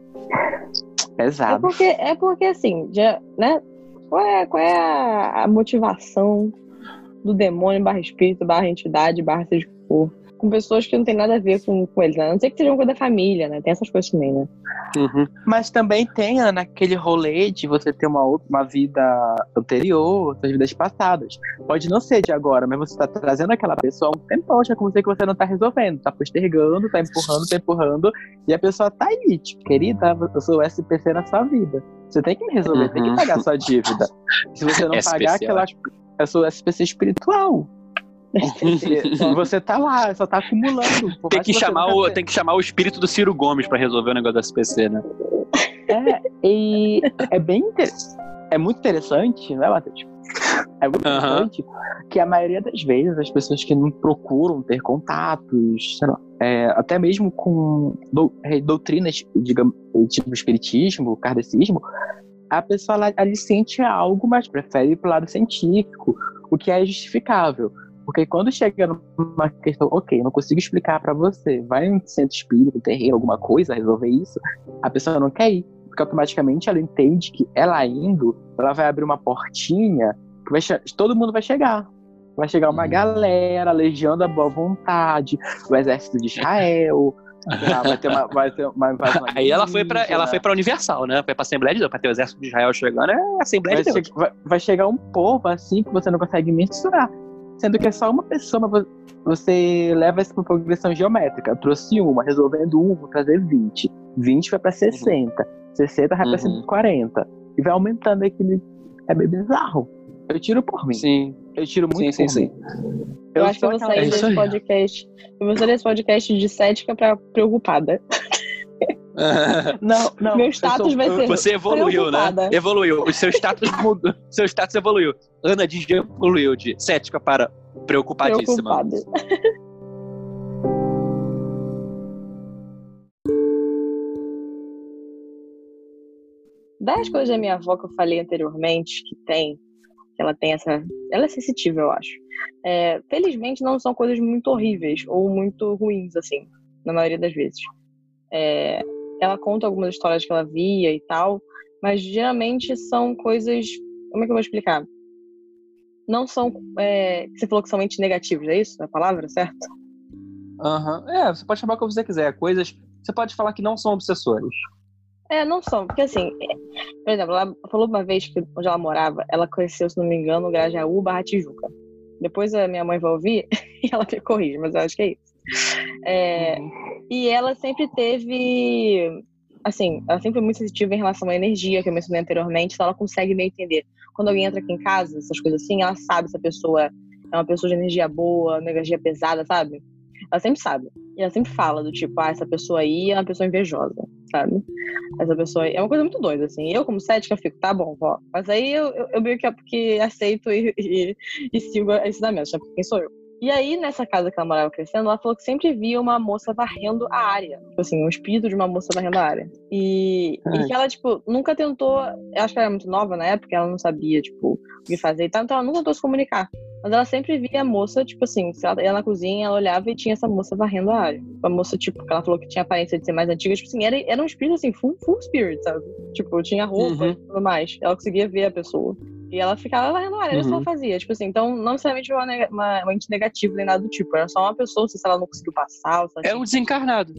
[1.18, 1.60] É Pesado.
[1.60, 3.60] porque, é porque assim, já, né?
[4.08, 6.52] Qual é, qual é a, a motivação
[7.24, 10.10] do demônio barra espírito, barra entidade, barra seja o que for,
[10.40, 12.28] com pessoas que não tem nada a ver com, com eles, né?
[12.28, 13.60] A não ser que seja uma coisa da família, né?
[13.60, 14.48] Tem essas coisas também, né?
[14.96, 15.26] Uhum.
[15.46, 20.50] Mas também tem, Ana, aquele rolê de você ter uma, outra, uma vida anterior, outras
[20.50, 21.38] vidas passadas.
[21.66, 24.74] Pode não ser de agora, mas você tá trazendo aquela pessoa há um tempão, já
[24.74, 26.00] como sei que você não tá resolvendo.
[26.00, 28.12] Tá postergando, tá empurrando, tá empurrando.
[28.48, 31.82] E a pessoa tá aí, tipo, querida, eu sou o SPC na sua vida.
[32.08, 33.10] Você tem que me resolver, tem Uhum.
[33.10, 34.06] que pagar sua dívida.
[34.54, 35.64] Se você não SPC, pagar, aquela.
[36.18, 37.68] Eu sou SPC espiritual.
[39.34, 41.10] Você tá lá, só tá acumulando.
[41.30, 44.14] Tem que, chamar o, tem que chamar o espírito do Ciro Gomes pra resolver o
[44.14, 45.02] negócio da SPC, né?
[45.88, 47.00] É, e
[47.30, 47.62] é bem
[48.50, 50.00] é muito interessante, não é, Matheus?
[50.80, 51.44] É muito Aham.
[51.44, 51.64] interessante
[52.10, 56.66] que a maioria das vezes as pessoas que não procuram ter contatos, sei lá, é,
[56.76, 59.74] até mesmo com dou- é, doutrinas, digamos,
[60.08, 61.80] tipo espiritismo, kardecismo,
[62.48, 66.16] a pessoa ela, ela sente algo, mas prefere ir pro lado científico,
[66.50, 67.72] o que é justificável.
[68.10, 72.34] Porque quando chega numa questão, ok, não consigo explicar pra você, vai em um centro
[72.34, 74.40] espírita, um terreiro, alguma coisa, resolver isso,
[74.82, 75.64] a pessoa não quer ir.
[75.86, 80.60] Porque automaticamente ela entende que ela indo, ela vai abrir uma portinha que vai
[80.96, 81.86] todo mundo vai chegar.
[82.36, 82.90] Vai chegar uma Uhum.
[82.90, 85.38] galera, legião da boa vontade,
[85.70, 87.14] o exército de Israel,
[87.60, 88.26] sei lá, vai ter uma.
[88.26, 91.22] Vai ter uma invasão Aí ela foi pra, ela foi pra Universal, né?
[91.22, 91.90] Foi pra Assembleia de Deus.
[91.90, 94.06] Pra ter o exército de Israel chegando, é a Assembleia vai, de Deus.
[94.08, 97.08] che- vai- vai chegar um povo assim que você não consegue mensurar.
[97.60, 98.88] Sendo que é só uma pessoa, mas vo-
[99.24, 101.50] você leva isso pra progressão geométrica.
[101.50, 103.90] Eu trouxe uma, resolvendo um, vou trazer 20.
[104.16, 105.46] 20 vai pra 60.
[105.74, 106.38] 60 vai pra Uhum.
[106.38, 107.28] 140.
[107.58, 108.60] E vai aumentando aquele.
[109.08, 109.88] É bem bizarro.
[110.28, 110.94] Eu tiro por mim.
[110.94, 111.34] Sim.
[111.54, 112.52] Eu tiro muito Sim, por sim, mim.
[113.34, 115.08] Eu, acho que eu vou sair desse podcast.
[115.40, 118.00] Eu vou sair desse podcast de cética pra preocupada.
[119.80, 120.36] Não, não.
[120.36, 122.18] Meu eu status sou- vai ser Você evoluiu, né?
[122.52, 123.02] Evoluiu.
[123.04, 124.14] O seu status mudou.
[124.30, 125.12] Seu status evoluiu.
[125.44, 127.50] Ana Dias evoluiu de cética para
[127.86, 128.84] preocupadíssima.
[128.84, 128.96] preocupada.
[136.80, 139.56] Das coisas da minha avó que eu falei anteriormente, que tem,
[140.16, 140.82] que ela tem essa.
[141.12, 142.10] Ela é sensitiva, eu acho.
[142.64, 146.48] É, felizmente não são coisas muito horríveis ou muito ruins, assim,
[146.84, 147.60] na maioria das vezes.
[148.32, 148.80] É,
[149.20, 151.40] ela conta algumas histórias que ela via e tal,
[151.82, 153.66] mas geralmente são coisas.
[154.10, 154.84] Como é que eu vou explicar?
[156.08, 156.52] Não são.
[156.78, 158.82] é, você falou que são entes negativos, é isso?
[158.82, 159.56] É a palavra, certo?
[160.60, 161.04] Aham.
[161.08, 162.36] É, você pode chamar o que você quiser.
[162.36, 162.76] Coisas.
[163.02, 164.54] Você pode falar que não são obsessores.
[165.30, 166.54] É, não são, porque assim, é,
[167.04, 170.16] por exemplo, ela falou uma vez que onde ela morava, ela conheceu, se não me
[170.16, 171.68] engano, o Grajaú barra Tijuca.
[172.20, 173.46] Depois a minha mãe vai ouvir
[173.80, 175.30] e ela me corrige, mas eu acho que é isso.
[176.04, 176.58] É,
[177.10, 179.24] E ela sempre teve,
[179.64, 182.86] assim, ela sempre foi muito sensitiva em relação à energia que eu mencionei anteriormente, então
[182.86, 183.84] ela consegue meio entender.
[184.14, 186.88] Quando alguém entra aqui em casa, essas coisas assim, ela sabe se a pessoa
[187.32, 189.82] é uma pessoa de energia boa, energia pesada, sabe?
[190.30, 190.88] Ela sempre sabe.
[191.16, 193.94] E ela sempre fala do tipo, ah, essa pessoa aí é uma pessoa invejosa,
[194.30, 194.62] sabe?
[195.20, 195.74] Essa pessoa aí.
[195.74, 196.72] É uma coisa muito doida, assim.
[196.72, 198.18] Eu, como cética, fico, tá bom, vó.
[198.32, 201.16] Mas aí eu, eu, eu meio que, que aceito e, e,
[201.52, 202.58] e sigo ensinamentos, né?
[202.58, 203.10] Porque quem sou eu?
[203.40, 206.52] E aí, nessa casa que ela morava crescendo, ela falou que sempre via uma moça
[206.52, 207.58] varrendo a área.
[207.70, 209.50] Tipo assim, um espírito de uma moça varrendo a área.
[209.70, 212.00] E, e que ela, tipo, nunca tentou.
[212.34, 214.96] Eu acho que ela era muito nova na época, ela não sabia, tipo, o que
[214.96, 216.50] fazer e tal, então ela nunca tentou se comunicar.
[216.82, 219.90] Mas ela sempre via a moça, tipo assim, se ela ia na cozinha, ela olhava
[219.90, 221.22] e tinha essa moça varrendo a área.
[221.42, 223.84] A moça, tipo, que ela falou que tinha aparência de ser mais antiga, tipo assim,
[223.84, 225.84] era, era um espírito assim, full, full spirit, sabe?
[226.14, 227.10] Tipo, tinha roupa Uhum.
[227.10, 227.76] e tudo mais.
[227.82, 228.96] Ela conseguia ver a pessoa.
[229.30, 230.64] E ela ficava varrendo a área, era isso ela Uhum.
[230.64, 230.98] fazia.
[230.98, 234.16] Tipo assim, então não necessariamente uma, uma, uma ente negativa nem nada do tipo.
[234.16, 237.12] Era só uma pessoa, se ela não conseguiu passar, ou se ela, É um desencarnado.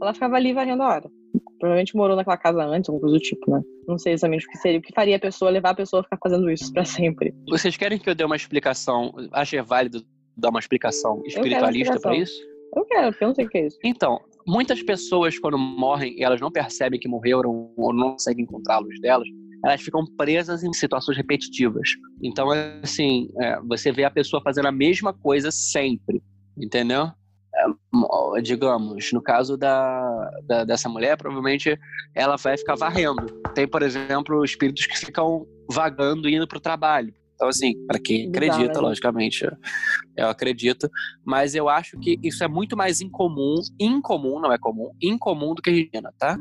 [0.00, 1.10] ela ficava ali varrendo a área.
[1.58, 3.60] Provavelmente morou naquela casa antes, alguma coisa do tipo, né?
[3.86, 6.04] Não sei exatamente o que seria, o que faria a pessoa levar a pessoa a
[6.04, 7.34] ficar fazendo isso pra sempre.
[7.48, 9.12] Vocês querem que eu dê uma explicação?
[9.32, 10.02] Acho que é válido
[10.36, 12.14] dar uma explicação espiritualista pra explicação.
[12.14, 12.58] isso?
[12.76, 13.78] Eu quero, porque eu não sei o que é isso.
[13.82, 18.76] Então, muitas pessoas, quando morrem e elas não percebem que morreram ou não conseguem encontrar
[18.76, 19.26] a luz delas,
[19.64, 21.88] elas ficam presas em situações repetitivas.
[22.22, 22.48] Então,
[22.82, 26.22] assim, é, você vê a pessoa fazendo a mesma coisa sempre,
[26.56, 27.10] entendeu?
[27.92, 31.78] Mo- digamos, no caso da, da- dessa mulher, provavelmente
[32.14, 33.26] ela vai ficar varrendo.
[33.54, 37.12] Tem, por exemplo, espíritos que ficam vagando indo para o trabalho.
[37.34, 38.80] Então, assim, para quem acredita, né?
[38.80, 39.48] logicamente,
[40.16, 40.90] eu acredito.
[41.24, 45.62] Mas eu acho que isso é muito mais incomum, incomum, não é comum, incomum do
[45.62, 46.36] que a gente tá?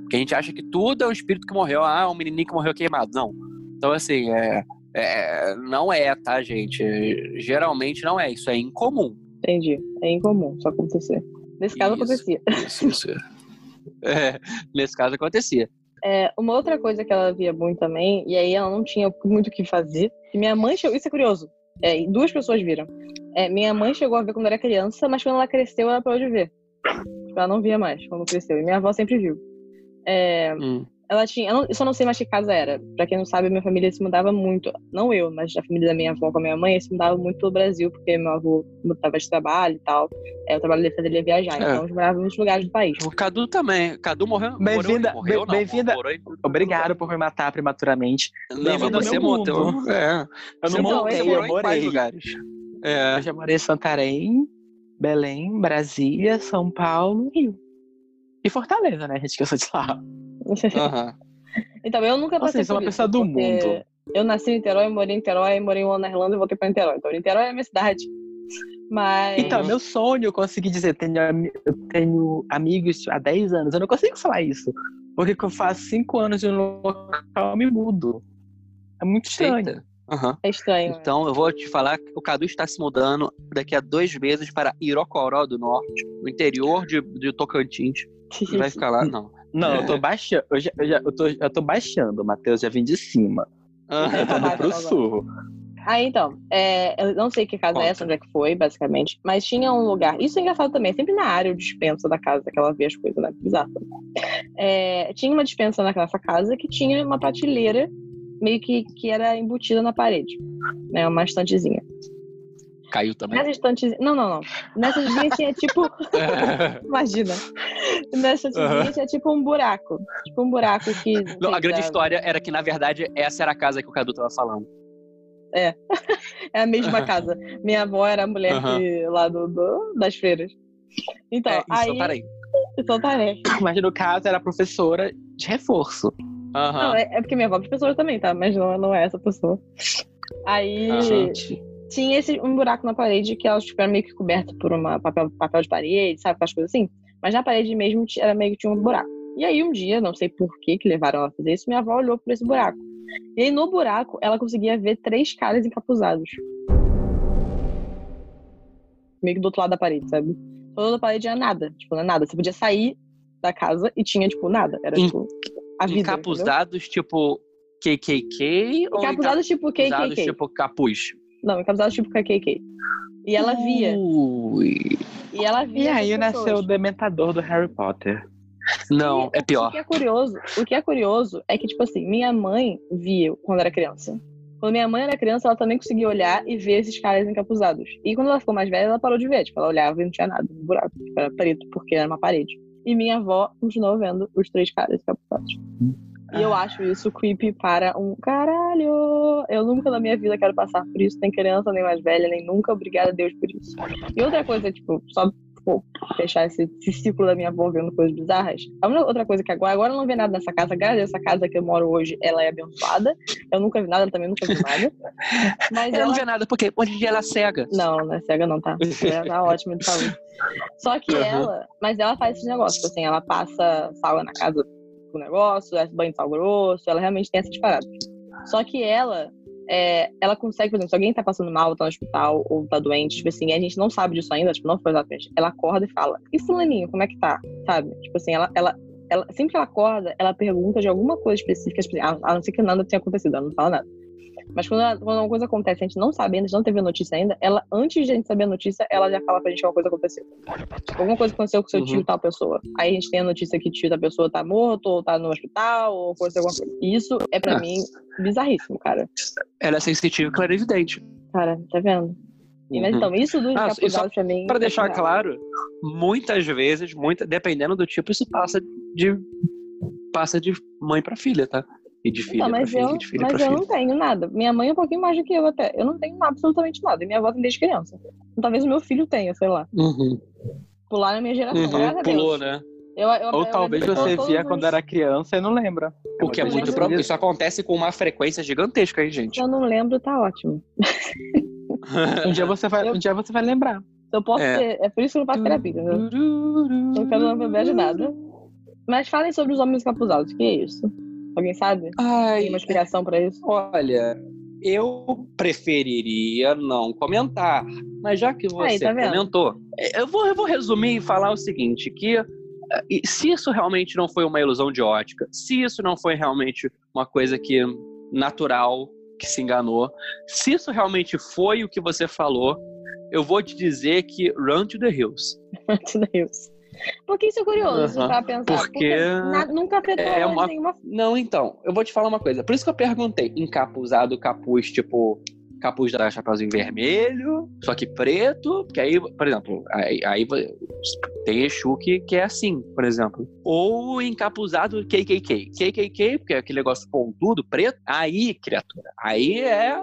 [0.00, 2.54] Porque a gente acha que tudo é um espírito que morreu, ah, um menininho que
[2.54, 3.10] morreu queimado.
[3.14, 3.32] Não.
[3.76, 6.82] Então, assim, é, é, não é, tá, gente?
[7.38, 8.30] Geralmente não é.
[8.30, 9.14] Isso é incomum.
[9.42, 9.78] Entendi.
[10.02, 11.22] É incomum isso acontecer.
[11.58, 12.02] Nesse caso Isso.
[12.04, 12.40] acontecia.
[12.66, 13.08] Isso, isso.
[14.04, 14.38] É,
[14.74, 15.68] nesse caso acontecia.
[16.04, 19.48] É, uma outra coisa que ela via muito também, e aí ela não tinha muito
[19.48, 21.50] o que fazer, que minha mãe chegou, isso é curioso,
[21.82, 22.86] é, e duas pessoas viram.
[23.36, 26.18] É, minha mãe chegou a ver quando era criança, mas quando ela cresceu, ela parou
[26.18, 26.50] de ver.
[27.26, 29.36] Tipo, Ela não via mais quando cresceu, e minha avó sempre viu.
[30.06, 30.86] É, Hum.
[31.10, 32.80] Ela tinha, eu, não, eu só não sei mais que casa era.
[32.96, 34.72] Pra quem não sabe, minha família se mudava muito.
[34.92, 37.38] Não eu, mas a família da minha avó com a minha mãe se mudava muito
[37.38, 40.08] pelo Brasil, porque meu avô mudava de trabalho e tal.
[40.48, 41.64] É, o trabalho dele fazia ele viajar, É.
[41.64, 42.96] então eles moravam em muitos lugares do país.
[43.04, 43.98] O Cadu também.
[43.98, 44.56] Cadu morreu.
[44.58, 45.12] Bem-vinda-
[45.48, 48.30] bem-vinda- morou em- Obrigado por me matar prematuramente.
[48.52, 49.72] Não, mas você montou.
[49.72, 49.90] mundo.
[49.90, 50.26] É.
[50.62, 51.84] Eu não montei, eu morei.
[51.86, 52.24] lugares?
[52.84, 53.16] É.
[53.18, 54.46] Eu já morei em Santarém,
[55.00, 57.58] Belém, Brasília, São Paulo, Rio.
[58.44, 59.36] E Fortaleza, né, gente?
[59.36, 60.00] Que eu sou de lá.
[60.76, 61.14] Aham.
[61.82, 63.82] Então, eu nunca passei sou por uma pessoa do mundo.
[64.14, 66.68] Eu nasci em Niterói, morei em Niterói, morei um ano na Irlanda e voltei pra
[66.68, 66.96] Niterói.
[66.96, 68.04] Então, Niterói é a minha cidade.
[68.90, 69.38] Mas.
[69.38, 71.16] Então, meu sonho, eu consegui dizer, tenho,
[71.64, 73.74] eu tenho amigos há 10 anos.
[73.74, 74.72] Eu não consigo falar isso.
[75.16, 78.22] Porque que eu faço 5 anos de um local, eu me mudo.
[79.00, 79.82] É muito estranho.
[80.10, 80.36] Aham.
[80.42, 80.96] É estranho.
[81.00, 84.50] Então eu vou te falar que o Cadu está se mudando daqui a dois meses
[84.52, 88.06] para Irocoró do Norte, no interior de, de Tocantins.
[88.40, 89.30] E vai ficar lá, não.
[89.52, 90.44] Não, eu tô baixando.
[90.50, 92.60] Eu, já, eu, já, eu, tô, eu tô baixando, Matheus.
[92.60, 93.46] Já vim de cima.
[93.88, 94.18] Aham.
[94.18, 94.72] Eu tô indo pro Agora.
[94.72, 95.26] sul.
[95.86, 99.18] Ah, então, é, eu não sei que casa é essa, onde é que foi, basicamente,
[99.24, 100.20] mas tinha um lugar.
[100.20, 102.94] Isso é engraçado também, sempre na área de dispensa da casa que ela vê as
[102.96, 103.32] coisas, né?
[103.40, 103.70] Bizarro.
[104.58, 107.88] É, tinha uma dispensa naquela casa que tinha uma prateleira
[108.42, 110.38] meio que, que era embutida na parede,
[110.90, 111.08] né?
[111.08, 111.82] Uma estantezinha.
[112.90, 113.38] Caiu também.
[113.38, 113.98] Nessa estantezinha.
[114.00, 114.40] Não, não, não.
[114.76, 115.88] Nessa estantezinha tinha tipo.
[116.84, 117.34] Imagina.
[118.14, 119.98] Nessa estantezinha tinha tipo um buraco.
[120.24, 121.14] Tipo um buraco que.
[121.40, 123.92] Não, a grande da- história era que, na verdade, essa era a casa que o
[123.92, 124.66] Cadu tava falando.
[125.54, 125.74] É
[126.54, 127.36] a mesma casa.
[127.62, 128.78] Minha avó era a mulher Aham.
[128.78, 130.52] que, lá do, do- das freiras.
[131.30, 132.24] Então, é, aí.
[132.78, 133.36] Então né?
[133.60, 136.12] Mas no caso, era professora de reforço.
[136.54, 136.88] Aham.
[136.88, 138.34] Não, é, é porque minha avó é professora também, tá?
[138.34, 139.58] Mas não, não é essa pessoa.
[140.46, 141.00] Aí.
[141.02, 141.62] Gente.
[141.90, 144.98] Tinha esse, um buraco na parede que ela tipo, era meio que coberta por uma
[144.98, 146.36] papel, papel de parede, sabe?
[146.36, 146.88] Aquelas coisas assim.
[147.22, 149.10] Mas na parede mesmo era meio que tinha um buraco.
[149.36, 151.80] E aí um dia, não sei por que que levaram ela a fazer isso, minha
[151.80, 152.78] avó olhou por esse buraco.
[153.36, 156.30] E aí no buraco ela conseguia ver três caras encapuzados.
[159.22, 160.32] Meio que do outro lado da parede, sabe?
[160.32, 160.38] Do
[160.70, 161.74] outro lado da parede era nada.
[161.76, 162.26] Tipo, não é nada.
[162.26, 162.96] Você podia sair
[163.42, 164.78] da casa e tinha, tipo, nada.
[164.82, 165.26] Era, tipo,
[165.78, 166.00] a vida.
[166.00, 166.14] entendeu?
[166.14, 167.40] Encapuzados, tipo
[167.82, 168.88] KKK?
[168.92, 170.24] ou Encapuzados tipo encapuzados, KKK.
[170.24, 171.19] tipo capuz?
[171.42, 172.60] Não, encapuzados tipo KKK.
[173.26, 173.94] E ela via.
[173.96, 174.98] Ui.
[175.32, 175.84] E ela via.
[175.84, 178.26] E aí nasceu o dementador do Harry Potter.
[178.90, 179.70] Não, E é O pior.
[179.70, 183.60] que é curioso, o que é curioso é que, tipo assim, minha mãe via quando
[183.60, 184.20] era criança.
[184.60, 187.88] Quando minha mãe era criança, ela também conseguia olhar e ver esses caras encapuzados.
[188.04, 189.44] E quando ela ficou mais velha, ela parou de ver.
[189.44, 190.90] Tipo, ela olhava e não tinha nada no buraco.
[191.02, 192.52] Tipo, era preto, porque era uma parede.
[192.84, 195.58] E minha avó continuou vendo os três caras encapuzados.
[196.32, 199.44] E eu acho isso creepy para um caralho.
[199.48, 202.44] Eu nunca na minha vida quero passar por isso, nem criança, nem mais velha, nem
[202.46, 202.72] nunca.
[202.72, 203.76] Obrigada a Deus por isso.
[204.16, 205.84] E outra coisa, tipo, só tipo,
[206.16, 208.62] fechar esse, esse ciclo da minha avó vendo coisas bizarras.
[208.82, 211.20] A outra coisa que agora, agora eu não vi nada nessa casa, graças a essa
[211.20, 213.14] casa que eu moro hoje, ela é abençoada.
[213.52, 214.92] Eu nunca vi nada, ela também nunca vi nada.
[215.72, 216.14] Mas não ela.
[216.14, 217.66] via nada, porque hoje em dia ela é cega.
[217.72, 218.76] Não, não é cega não, tá?
[219.04, 220.14] Ela tá ótima de saúde.
[220.78, 221.22] Só que Uhum.
[221.22, 224.64] ela, mas ela faz esses negócios, assim, ela passa sal na casa
[225.18, 227.88] o negócio, ela banho de sal grosso, ela realmente tem essas paradas.
[228.46, 229.30] Só que ela,
[229.68, 232.78] é, ela consegue, por exemplo, se alguém tá passando mal, tá no hospital, ou tá
[232.78, 235.86] doente, tipo assim, a gente não sabe disso ainda, tipo, não foi exatamente, ela acorda
[235.86, 237.40] e fala, e fulaninho, como é que tá?
[237.66, 237.90] Sabe?
[238.00, 238.74] Tipo assim, ela, ela,
[239.10, 242.42] ela sempre que ela acorda, ela pergunta de alguma coisa específica, tipo, a a não
[242.42, 243.88] ser que nada tenha acontecido, ela não fala nada.
[244.54, 246.62] Mas quando, ela- quando uma coisa acontece, a gente não sabe ainda, a gente não
[246.62, 249.40] teve a notícia ainda, ela, antes de a gente saber a notícia, ela já fala
[249.40, 250.24] pra gente que alguma coisa aconteceu.
[250.98, 251.86] Alguma coisa aconteceu com seu Uhum.
[251.86, 252.60] tio, tal pessoa.
[252.78, 255.18] Aí a gente tem a notícia que o tio da pessoa tá morto, ou tá
[255.18, 256.78] no hospital, ou aconteceu alguma coisa.
[256.82, 257.60] E isso é pra Ah.
[257.60, 257.76] mim
[258.22, 259.08] bizarríssimo, cara.
[259.60, 261.02] Ela é sensitiva e clarividente.
[261.32, 262.14] Cara, tá vendo?
[262.72, 262.96] E, Mas Uhum.
[262.98, 264.46] então, isso dos Ah, e só encapuzados pra mim.
[264.46, 265.36] Pra é deixar claro,
[265.82, 268.60] muitas vezes, muita, dependendo do tipo, isso passa
[268.94, 269.16] de
[270.12, 271.64] passa de mãe pra filha, tá?
[272.04, 273.58] E de filha Então, pra mas filha, eu, de filha mas pra eu filha.
[273.60, 274.28] não tenho nada.
[274.28, 275.72] Minha mãe é um pouquinho mais do que eu até.
[275.74, 277.04] Eu não tenho absolutamente nada.
[277.04, 277.96] E minha avó tem desde criança.
[278.32, 279.68] Então, talvez o meu filho tenha, sei lá.
[279.74, 280.18] Uhum.
[280.88, 281.62] Pular na minha geração.
[281.62, 282.02] Uhum.
[282.02, 282.60] Pulou, né?
[282.96, 285.92] Eu, eu, Ou eu talvez você via quando era criança e não lembra.
[286.22, 286.98] O que é Eu muito próprio.
[287.00, 289.36] Isso acontece com uma frequência gigantesca, hein, gente?
[289.36, 290.62] Se eu não lembro, tá ótimo.
[292.26, 293.82] Um dia você vai, um dia você vai lembrar.
[294.12, 294.58] Eu posso É.
[294.58, 294.84] ter.
[294.84, 295.98] É por isso que eu não faço terapia, entendeu?
[296.10, 298.14] Não quero lembrar de nada.
[298.86, 300.32] Mas falem sobre os homens encapuzados.
[300.32, 300.92] O que é isso?
[301.40, 301.90] Alguém sabe?
[301.98, 303.40] Ai, Tem uma explicação pra isso?
[303.44, 304.16] olha,
[304.62, 307.64] eu preferiria não comentar.
[308.02, 309.54] Mas já que você Aí, tá comentou,
[309.94, 312.22] eu vou, eu vou resumir e falar o seguinte, que
[312.88, 316.70] e se isso realmente não foi uma ilusão de ótica, se isso não foi realmente
[316.94, 317.60] uma coisa que
[318.12, 318.88] natural,
[319.18, 319.90] que se enganou,
[320.26, 322.56] se isso realmente foi o que você falou,
[323.10, 325.36] eu vou te dizer que run to the hills.
[325.68, 326.50] Meu Deus.
[327.06, 328.08] Porque isso é curioso Aham.
[328.08, 328.56] pra pensar.
[328.58, 332.42] Porque na- nunca afetou é uma- nenhuma Não, então, eu vou te falar uma coisa.
[332.44, 335.20] Por isso que eu perguntei, encapuzado, capuz, tipo,
[335.60, 340.26] capuz da Chapeuzinho vermelho, só que preto, que aí, por exemplo, aí, aí
[341.24, 343.28] tem Exu que, que é assim, por exemplo.
[343.44, 345.50] Ou encapuzado KKK.
[345.50, 349.78] KKK, porque é aquele negócio pontudo, preto, aí, criatura, aí é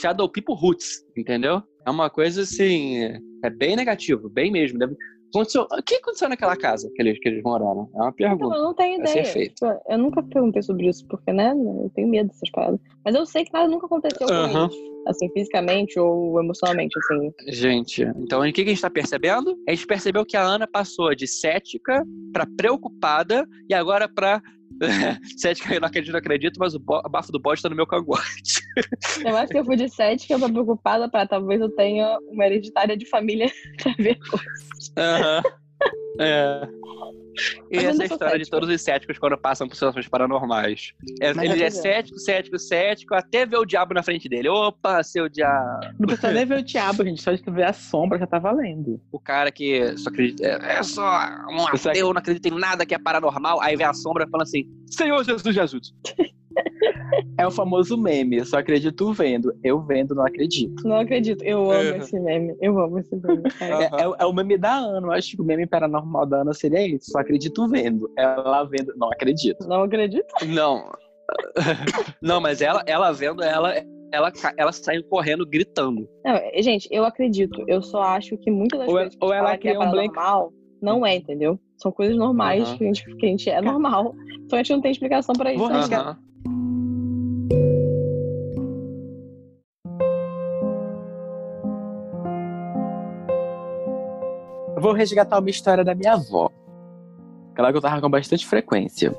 [0.00, 1.62] Shadow People Roots, entendeu?
[1.86, 3.02] É uma coisa assim,
[3.44, 4.78] é bem negativo, bem mesmo.
[4.78, 4.96] Deve-
[5.34, 7.90] Aconteceu, o que aconteceu naquela casa que eles, que eles moraram?
[7.94, 8.56] É uma pergunta.
[8.56, 9.22] eu não tenho ideia.
[9.22, 11.52] Tipo, Eu nunca perguntei sobre isso, porque, né?
[11.52, 12.80] Eu tenho medo dessas paradas.
[13.04, 14.74] Mas eu sei que nada nunca aconteceu com eles.
[15.06, 17.32] Assim, fisicamente ou emocionalmente, assim.
[17.48, 19.56] Gente, então o que que a gente tá percebendo?
[19.66, 24.42] A gente percebeu que a Ana passou de cética pra preocupada e agora pra
[25.36, 28.62] cética, eu não acredito, não acredito, mas o bafo do bode tá no meu cangote.
[29.24, 32.46] Eu acho que eu fui de cética, eu tô preocupada pra talvez eu tenha uma
[32.46, 33.50] hereditária de família
[33.82, 34.92] pra ver coisas.
[34.96, 35.42] Aham.
[36.20, 36.68] É.
[37.70, 40.92] E Mas essa é história de todos os céticos quando passam por situações paranormais.
[41.20, 44.48] É- Mas ele é é cético, cético, cético, até ver o diabo na frente dele.
[44.48, 45.86] Opa, seu diabo.
[45.98, 47.22] Não precisa nem ver o diabo, gente.
[47.22, 49.00] Só de ver a sombra já tá valendo.
[49.12, 50.44] O cara que só acredita.
[50.44, 51.04] É, é só
[51.48, 53.60] um ateu, não acredita em nada que é paranormal.
[53.60, 55.94] Aí vem a sombra falando assim: Senhor Jesus Jesus.
[57.38, 58.36] É o famoso meme.
[58.38, 59.52] Eu só acredito vendo.
[59.62, 60.86] Eu vendo, não acredito.
[60.86, 61.42] Não acredito.
[61.44, 61.96] Eu amo Uhum.
[61.96, 62.56] esse meme.
[62.60, 63.42] Eu amo esse meme.
[63.60, 65.06] É, é o- é o meme da Ana.
[65.06, 67.10] Eu acho que o meme paranormal da Ana seria isso.
[67.12, 68.10] Só acredito vendo.
[68.18, 69.66] Ela vendo, não acredito.
[69.68, 70.26] Não acredito.
[70.46, 70.90] Não.
[72.22, 73.74] não, mas ela, ela vendo, ela,
[74.12, 76.08] ela, ela saiu correndo gritando.
[76.24, 77.62] Não, gente, eu acredito.
[77.68, 79.90] Eu só acho que muitas das Ou coisas ela- que ou ela que é um
[79.90, 81.58] blank- paranormal não é, entendeu?
[81.76, 82.76] São coisas normais Aham.
[82.78, 84.14] que, a gente, que a gente é normal.
[84.48, 85.58] Só a gente não tem explicação pra isso.
[85.60, 85.76] Vou né?
[85.76, 86.18] arriscar-
[94.78, 96.48] Eu vou resgatar uma história da minha avó.
[97.50, 99.12] Aquela que eu tava com bastante frequência.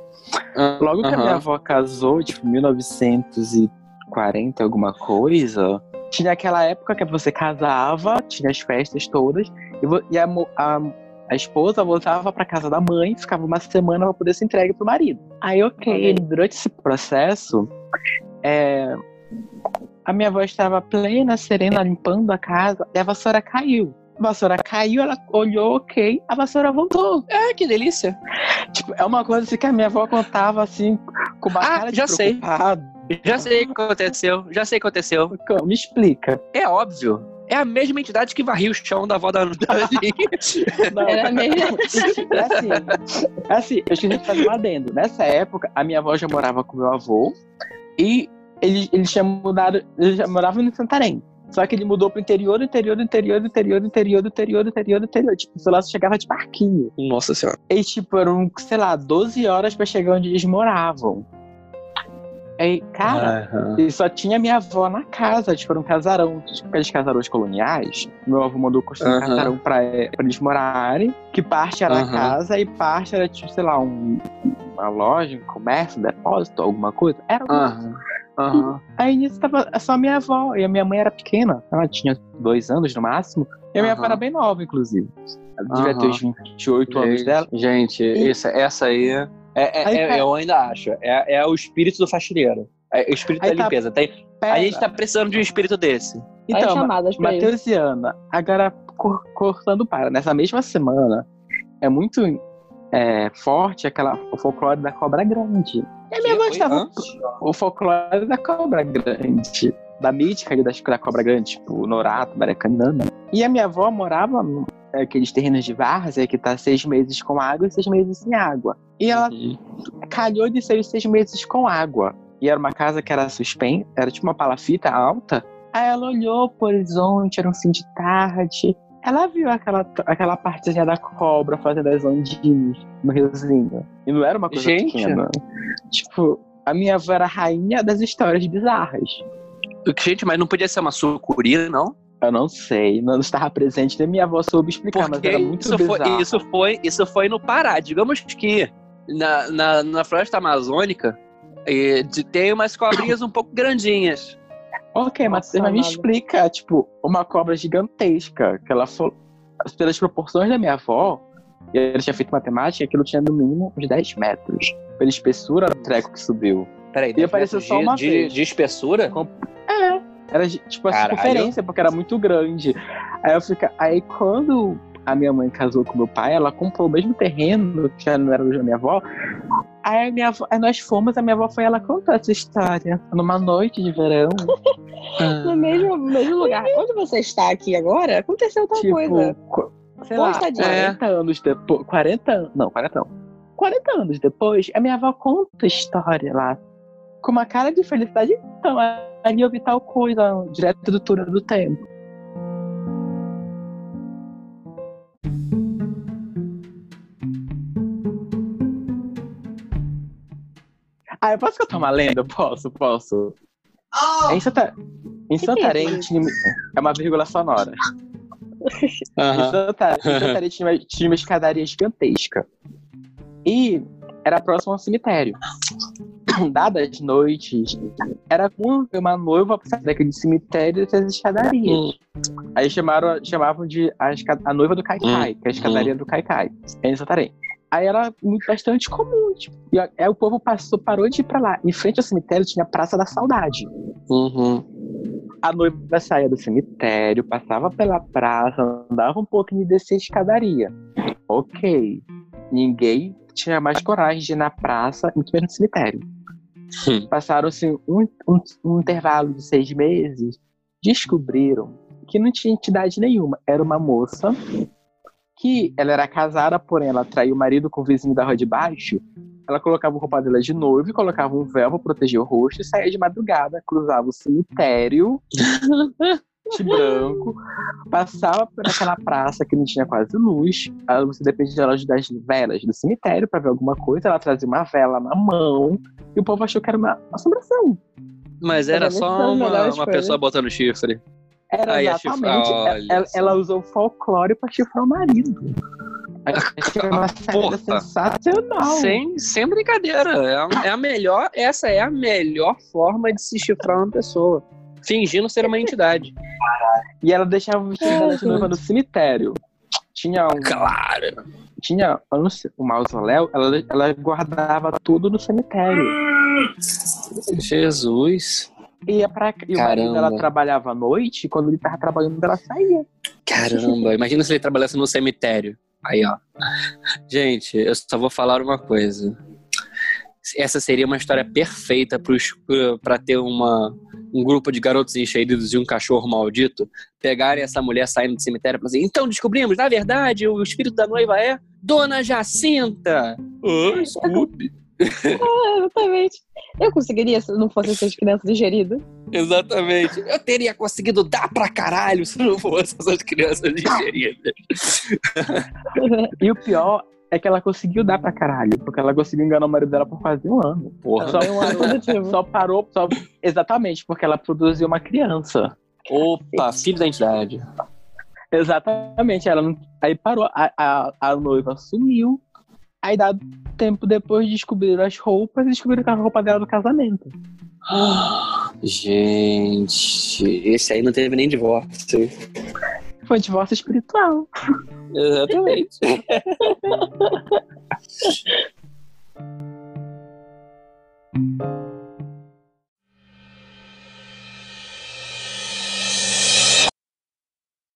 [0.79, 7.29] Logo que a minha avó casou, tipo, 1940, alguma coisa, tinha aquela época que você
[7.29, 9.51] casava, tinha as festas todas,
[10.09, 10.23] e, a,
[10.55, 10.79] a,
[11.29, 14.85] a esposa voltava pra casa da mãe, ficava uma semana pra poder ser entregue pro
[14.85, 15.19] marido.
[15.41, 16.13] Aí, ok, Ok.
[16.25, 17.67] durante esse processo,
[18.43, 18.95] é,
[20.05, 23.93] a minha avó estava plena, serena, limpando a casa, e a vassoura caiu.
[24.19, 27.23] A vassoura caiu, ela olhou, ok, a vassoura voltou.
[27.31, 28.17] Ah, que delícia.
[28.73, 30.99] Tipo, é uma coisa assim que a minha avó contava assim,
[31.39, 32.35] com uma Ah, cara de já sei.
[32.35, 32.83] preocupado.
[33.23, 34.45] Já sei o que aconteceu.
[34.51, 35.31] Já sei o que aconteceu.
[35.65, 36.39] Me explica.
[36.53, 37.25] É óbvio.
[37.47, 40.65] É a mesma entidade que varria o chão da avó da da gente.
[40.93, 41.77] Não, Era mesmo.
[42.31, 42.69] é assim,
[43.49, 44.93] é assim, eu esqueci de fazer um adendo.
[44.93, 47.33] Nessa época, a minha avó já morava com meu avô
[47.97, 48.29] e
[48.61, 51.23] ele, ele tinha mudado, ele já morava em Santarém.
[51.51, 55.35] Só que ele mudou pro interior, interior, interior, interior, interior, interior, interior, interior.
[55.35, 56.91] Tipo, lá, só chegava de barquinho.
[56.97, 57.57] Nossa senhora.
[57.69, 61.25] E, tipo, eram, sei lá, 12 horas pra chegar onde eles moravam.
[62.59, 63.75] Aí, cara, Aham.
[63.77, 68.09] E só tinha minha avó na casa, tipo, era um casarão, tipo aqueles casarões coloniais.
[68.27, 69.27] Meu avô mandou construir um Aham.
[69.27, 69.75] casarão pra,
[70.15, 72.11] pra eles morarem, que parte era a Aham.
[72.11, 74.19] casa e parte era, tipo, sei lá, um,
[74.73, 77.17] uma loja, um comércio, um depósito, alguma coisa.
[77.29, 77.95] Era um...
[78.37, 78.81] Aham.
[78.97, 82.69] Aí nisso tava só minha avó, e a minha mãe era pequena, ela tinha dois
[82.69, 84.11] anos no máximo, e a minha avó Aham.
[84.11, 85.07] era bem nova, inclusive.
[85.57, 86.09] Ela devia ter Aham.
[86.09, 86.21] uns
[86.57, 87.47] 28 anos dela.
[87.53, 89.27] Gente, E- essa, essa aí.
[89.59, 90.91] É, é- Aí, é- eu ainda acho.
[91.01, 92.67] É, é o espírito do faxineiro.
[92.93, 93.91] É o espírito Aí da tá- limpeza.
[93.91, 94.53] Tem- Pera.
[94.53, 96.21] a gente tá precisando de um espírito desse.
[96.47, 96.87] Então.
[97.19, 101.27] Matheus e Ana, agora cor- cortando para, nessa mesma semana,
[101.81, 102.21] é muito
[102.91, 105.85] é, forte aquela, o folclore da cobra grande.
[106.11, 106.89] E a minha avó estava
[107.41, 112.97] o folclore da cobra grande, da mítica ali da, da cobra grande, tipo Norato, Maracanã.
[113.31, 114.41] E a minha avó morava
[114.93, 118.77] naqueles terrenos de várzea que tá seis meses com água e seis meses sem água.
[118.99, 119.29] E ela
[120.09, 122.15] calhou de ser seis meses com água.
[122.41, 125.43] E era uma casa que era suspensa, era tipo uma palafita alta.
[125.73, 128.75] Aí ela olhou pro horizonte, era um fim de tarde.
[129.03, 133.85] Ela viu aquela, aquela partezinha da cobra fazendo as ondinhas no riozinho.
[134.05, 134.93] E não era uma coisa Gente.
[134.93, 135.29] pequena.
[135.89, 139.09] Tipo, a minha avó era a rainha das histórias bizarras.
[139.97, 141.95] Gente, mas não podia ser uma sucuri, não?
[142.21, 145.61] Eu não sei, não estava presente, nem minha avó soube explicar, mas Porque era muito
[145.61, 146.03] isso bizarro.
[146.03, 147.79] foi, isso, foi, isso foi no Pará.
[147.79, 148.69] Digamos que
[149.07, 151.17] na, na, na floresta amazônica
[151.65, 154.37] eh, de- tem umas cobrinhas um pouco grandinhas.
[154.93, 159.13] Ok, mas Nossa, você me explica, tipo, uma cobra gigantesca, que ela falou,
[159.77, 161.21] pelas proporções da minha avó,
[161.73, 164.75] e ela tinha feito matemática, aquilo tinha no mínimo uns 10 metros.
[164.97, 166.67] Pela espessura do treco que subiu.
[166.91, 168.33] Peraí, E apareceu só uma de, vez.
[168.33, 169.09] de espessura?
[169.69, 169.98] É.
[170.31, 172.75] Era tipo a circunferência, porque era muito grande.
[173.23, 176.91] Aí eu fica, aí quando a minha mãe casou com meu pai, ela comprou o
[176.91, 179.01] mesmo terreno, que já não era da minha avó.
[179.83, 183.39] Aí, minha avó, aí nós fomos, a minha avó foi ela contou essa história numa
[183.39, 184.29] noite de verão.
[185.45, 186.63] No mesmo, mesmo lugar.
[186.77, 189.35] Onde você está aqui agora, aconteceu tal tipo, coisa.
[190.03, 190.63] sei lá, estadia.
[190.65, 191.87] 40 anos depois.
[191.87, 192.51] 40 anos.
[192.53, 193.07] Não, 40 não.
[193.55, 196.57] 40 anos depois, a minha avó conta a história lá.
[197.21, 198.37] Com uma cara de felicidade.
[198.59, 198.77] Então,
[199.23, 201.87] ali eu vi tal coisa, direto do túnel do tempo.
[211.21, 212.23] Ah, eu posso contar uma lenda?
[212.23, 213.33] Posso, posso.
[214.29, 214.73] É em, Santa...
[215.29, 216.07] em é Santarém isso?
[216.07, 216.21] tinha...
[216.75, 217.73] é uma vírgula sonora.
[219.17, 219.51] Em Aham.
[219.51, 222.45] Santa, em Santarém tinha, uma- tinha uma escadaria gigantesca.
[223.45, 223.81] E
[224.25, 225.33] era próximo ao cemitério.
[226.51, 227.79] Dadas noites,
[228.29, 231.97] era como ver uma noiva passar daquele cemitério e as escadarias.
[232.55, 234.11] Aí chamaram, chamavam de a,
[234.45, 236.49] a noiva do Caicai, que é a escadaria do Caicai,
[236.83, 237.33] em Santarém.
[237.71, 241.39] Aí era muito bastante comum, tipo, e aí o povo passou, parou de ir pra
[241.39, 241.59] lá.
[241.63, 243.67] Em frente ao cemitério tinha a Praça da Saudade.
[244.09, 244.63] Uhum.
[245.41, 250.73] A noiva saía do cemitério, passava pela praça, andava um pouquinho e descia a escadaria.
[251.27, 252.01] Ok.
[252.51, 255.99] Ninguém tinha mais coragem de ir na praça, muito menos no cemitério.
[257.09, 260.39] Passaram-se um, um- um intervalo de seis meses,
[260.83, 261.73] descobriram
[262.07, 263.37] que não tinha entidade nenhuma.
[263.45, 264.29] Era uma moça
[265.37, 268.45] que ela era casada, porém ela traiu o marido com o vizinho da rua de
[268.45, 268.99] baixo.
[269.47, 272.65] Ela colocava a roupa dela de noivo, colocava um véu pra proteger o rosto e
[272.65, 275.21] saía de madrugada, cruzava o cemitério
[276.63, 277.35] branco,
[277.89, 280.71] passava por aquela praça que não tinha quase luz.
[281.07, 281.83] Você dependia das
[282.27, 284.09] velas do cemitério pra ver alguma coisa.
[284.09, 285.77] Ela trazia uma vela na mão
[286.15, 287.77] e o povo achou que era uma assombração.
[288.41, 290.99] Mas era Era só uma, uma pessoa botando chifre.
[291.51, 292.45] Era Aí exatamente.
[292.47, 295.35] chifra- olha ela, ela usou folclore pra chifrar o marido.
[296.25, 297.57] Achei uma Porra.
[297.57, 298.61] sensacional.
[298.79, 300.11] Sem, sem brincadeira.
[300.11, 304.43] É a, é a melhor, essa é a melhor forma de se chifrar uma pessoa.
[304.83, 306.13] Fingindo ser uma entidade.
[307.01, 309.33] E ela deixava o vestido dela de noiva no cemitério.
[309.93, 310.39] Tinha um.
[310.41, 311.25] Claro.
[311.61, 311.99] Tinha
[312.57, 315.83] um mausoléu, ela, ela guardava tudo no cemitério.
[317.37, 318.51] Jesus.
[318.87, 322.37] Ia pra, e o marido dela trabalhava à noite, e quando ele tava trabalhando, ela
[322.37, 322.85] saía.
[323.25, 325.57] Caramba, imagina se ele trabalhasse no cemitério.
[325.83, 326.17] Aí, ó.
[327.09, 329.17] Gente, eu só vou falar uma coisa.
[330.37, 332.01] Essa seria uma história perfeita
[332.81, 333.75] para ter uma,
[334.13, 338.57] um grupo de garotos encheidos e um cachorro maldito pegarem essa mulher saindo do cemitério
[338.57, 343.17] e falar assim: então descobrimos, na verdade, o espírito da noiva é Dona Jacinta.
[343.41, 344.51] Oh, desculpe.
[344.81, 346.21] Ah, exatamente.
[346.59, 348.81] Eu conseguiria se não fossem essas crianças digeridas.
[349.11, 349.99] Exatamente.
[349.99, 354.33] Eu teria conseguido dar pra caralho se não fosse essas crianças digeridas.
[356.21, 359.49] E o pior é que ela conseguiu dar pra caralho, porque ela conseguiu enganar o
[359.49, 360.71] marido dela por quase um ano.
[360.81, 361.07] Porra.
[361.09, 362.87] Só, um ano só parou, só,
[363.21, 365.57] exatamente, porque ela produziu uma criança.
[365.89, 367.41] Opa, filho da entidade.
[368.31, 372.21] Exatamente, ela não, aí parou, a, a, a noiva sumiu.
[372.81, 373.19] Aí, dado
[373.57, 377.09] tempo depois, descobriram as roupas e descobriram que a roupa dela do casamento.
[378.63, 382.09] Gente, esse aí não teve nem divórcio.
[383.09, 384.27] Foi divórcio espiritual.
[384.93, 385.79] Exatamente.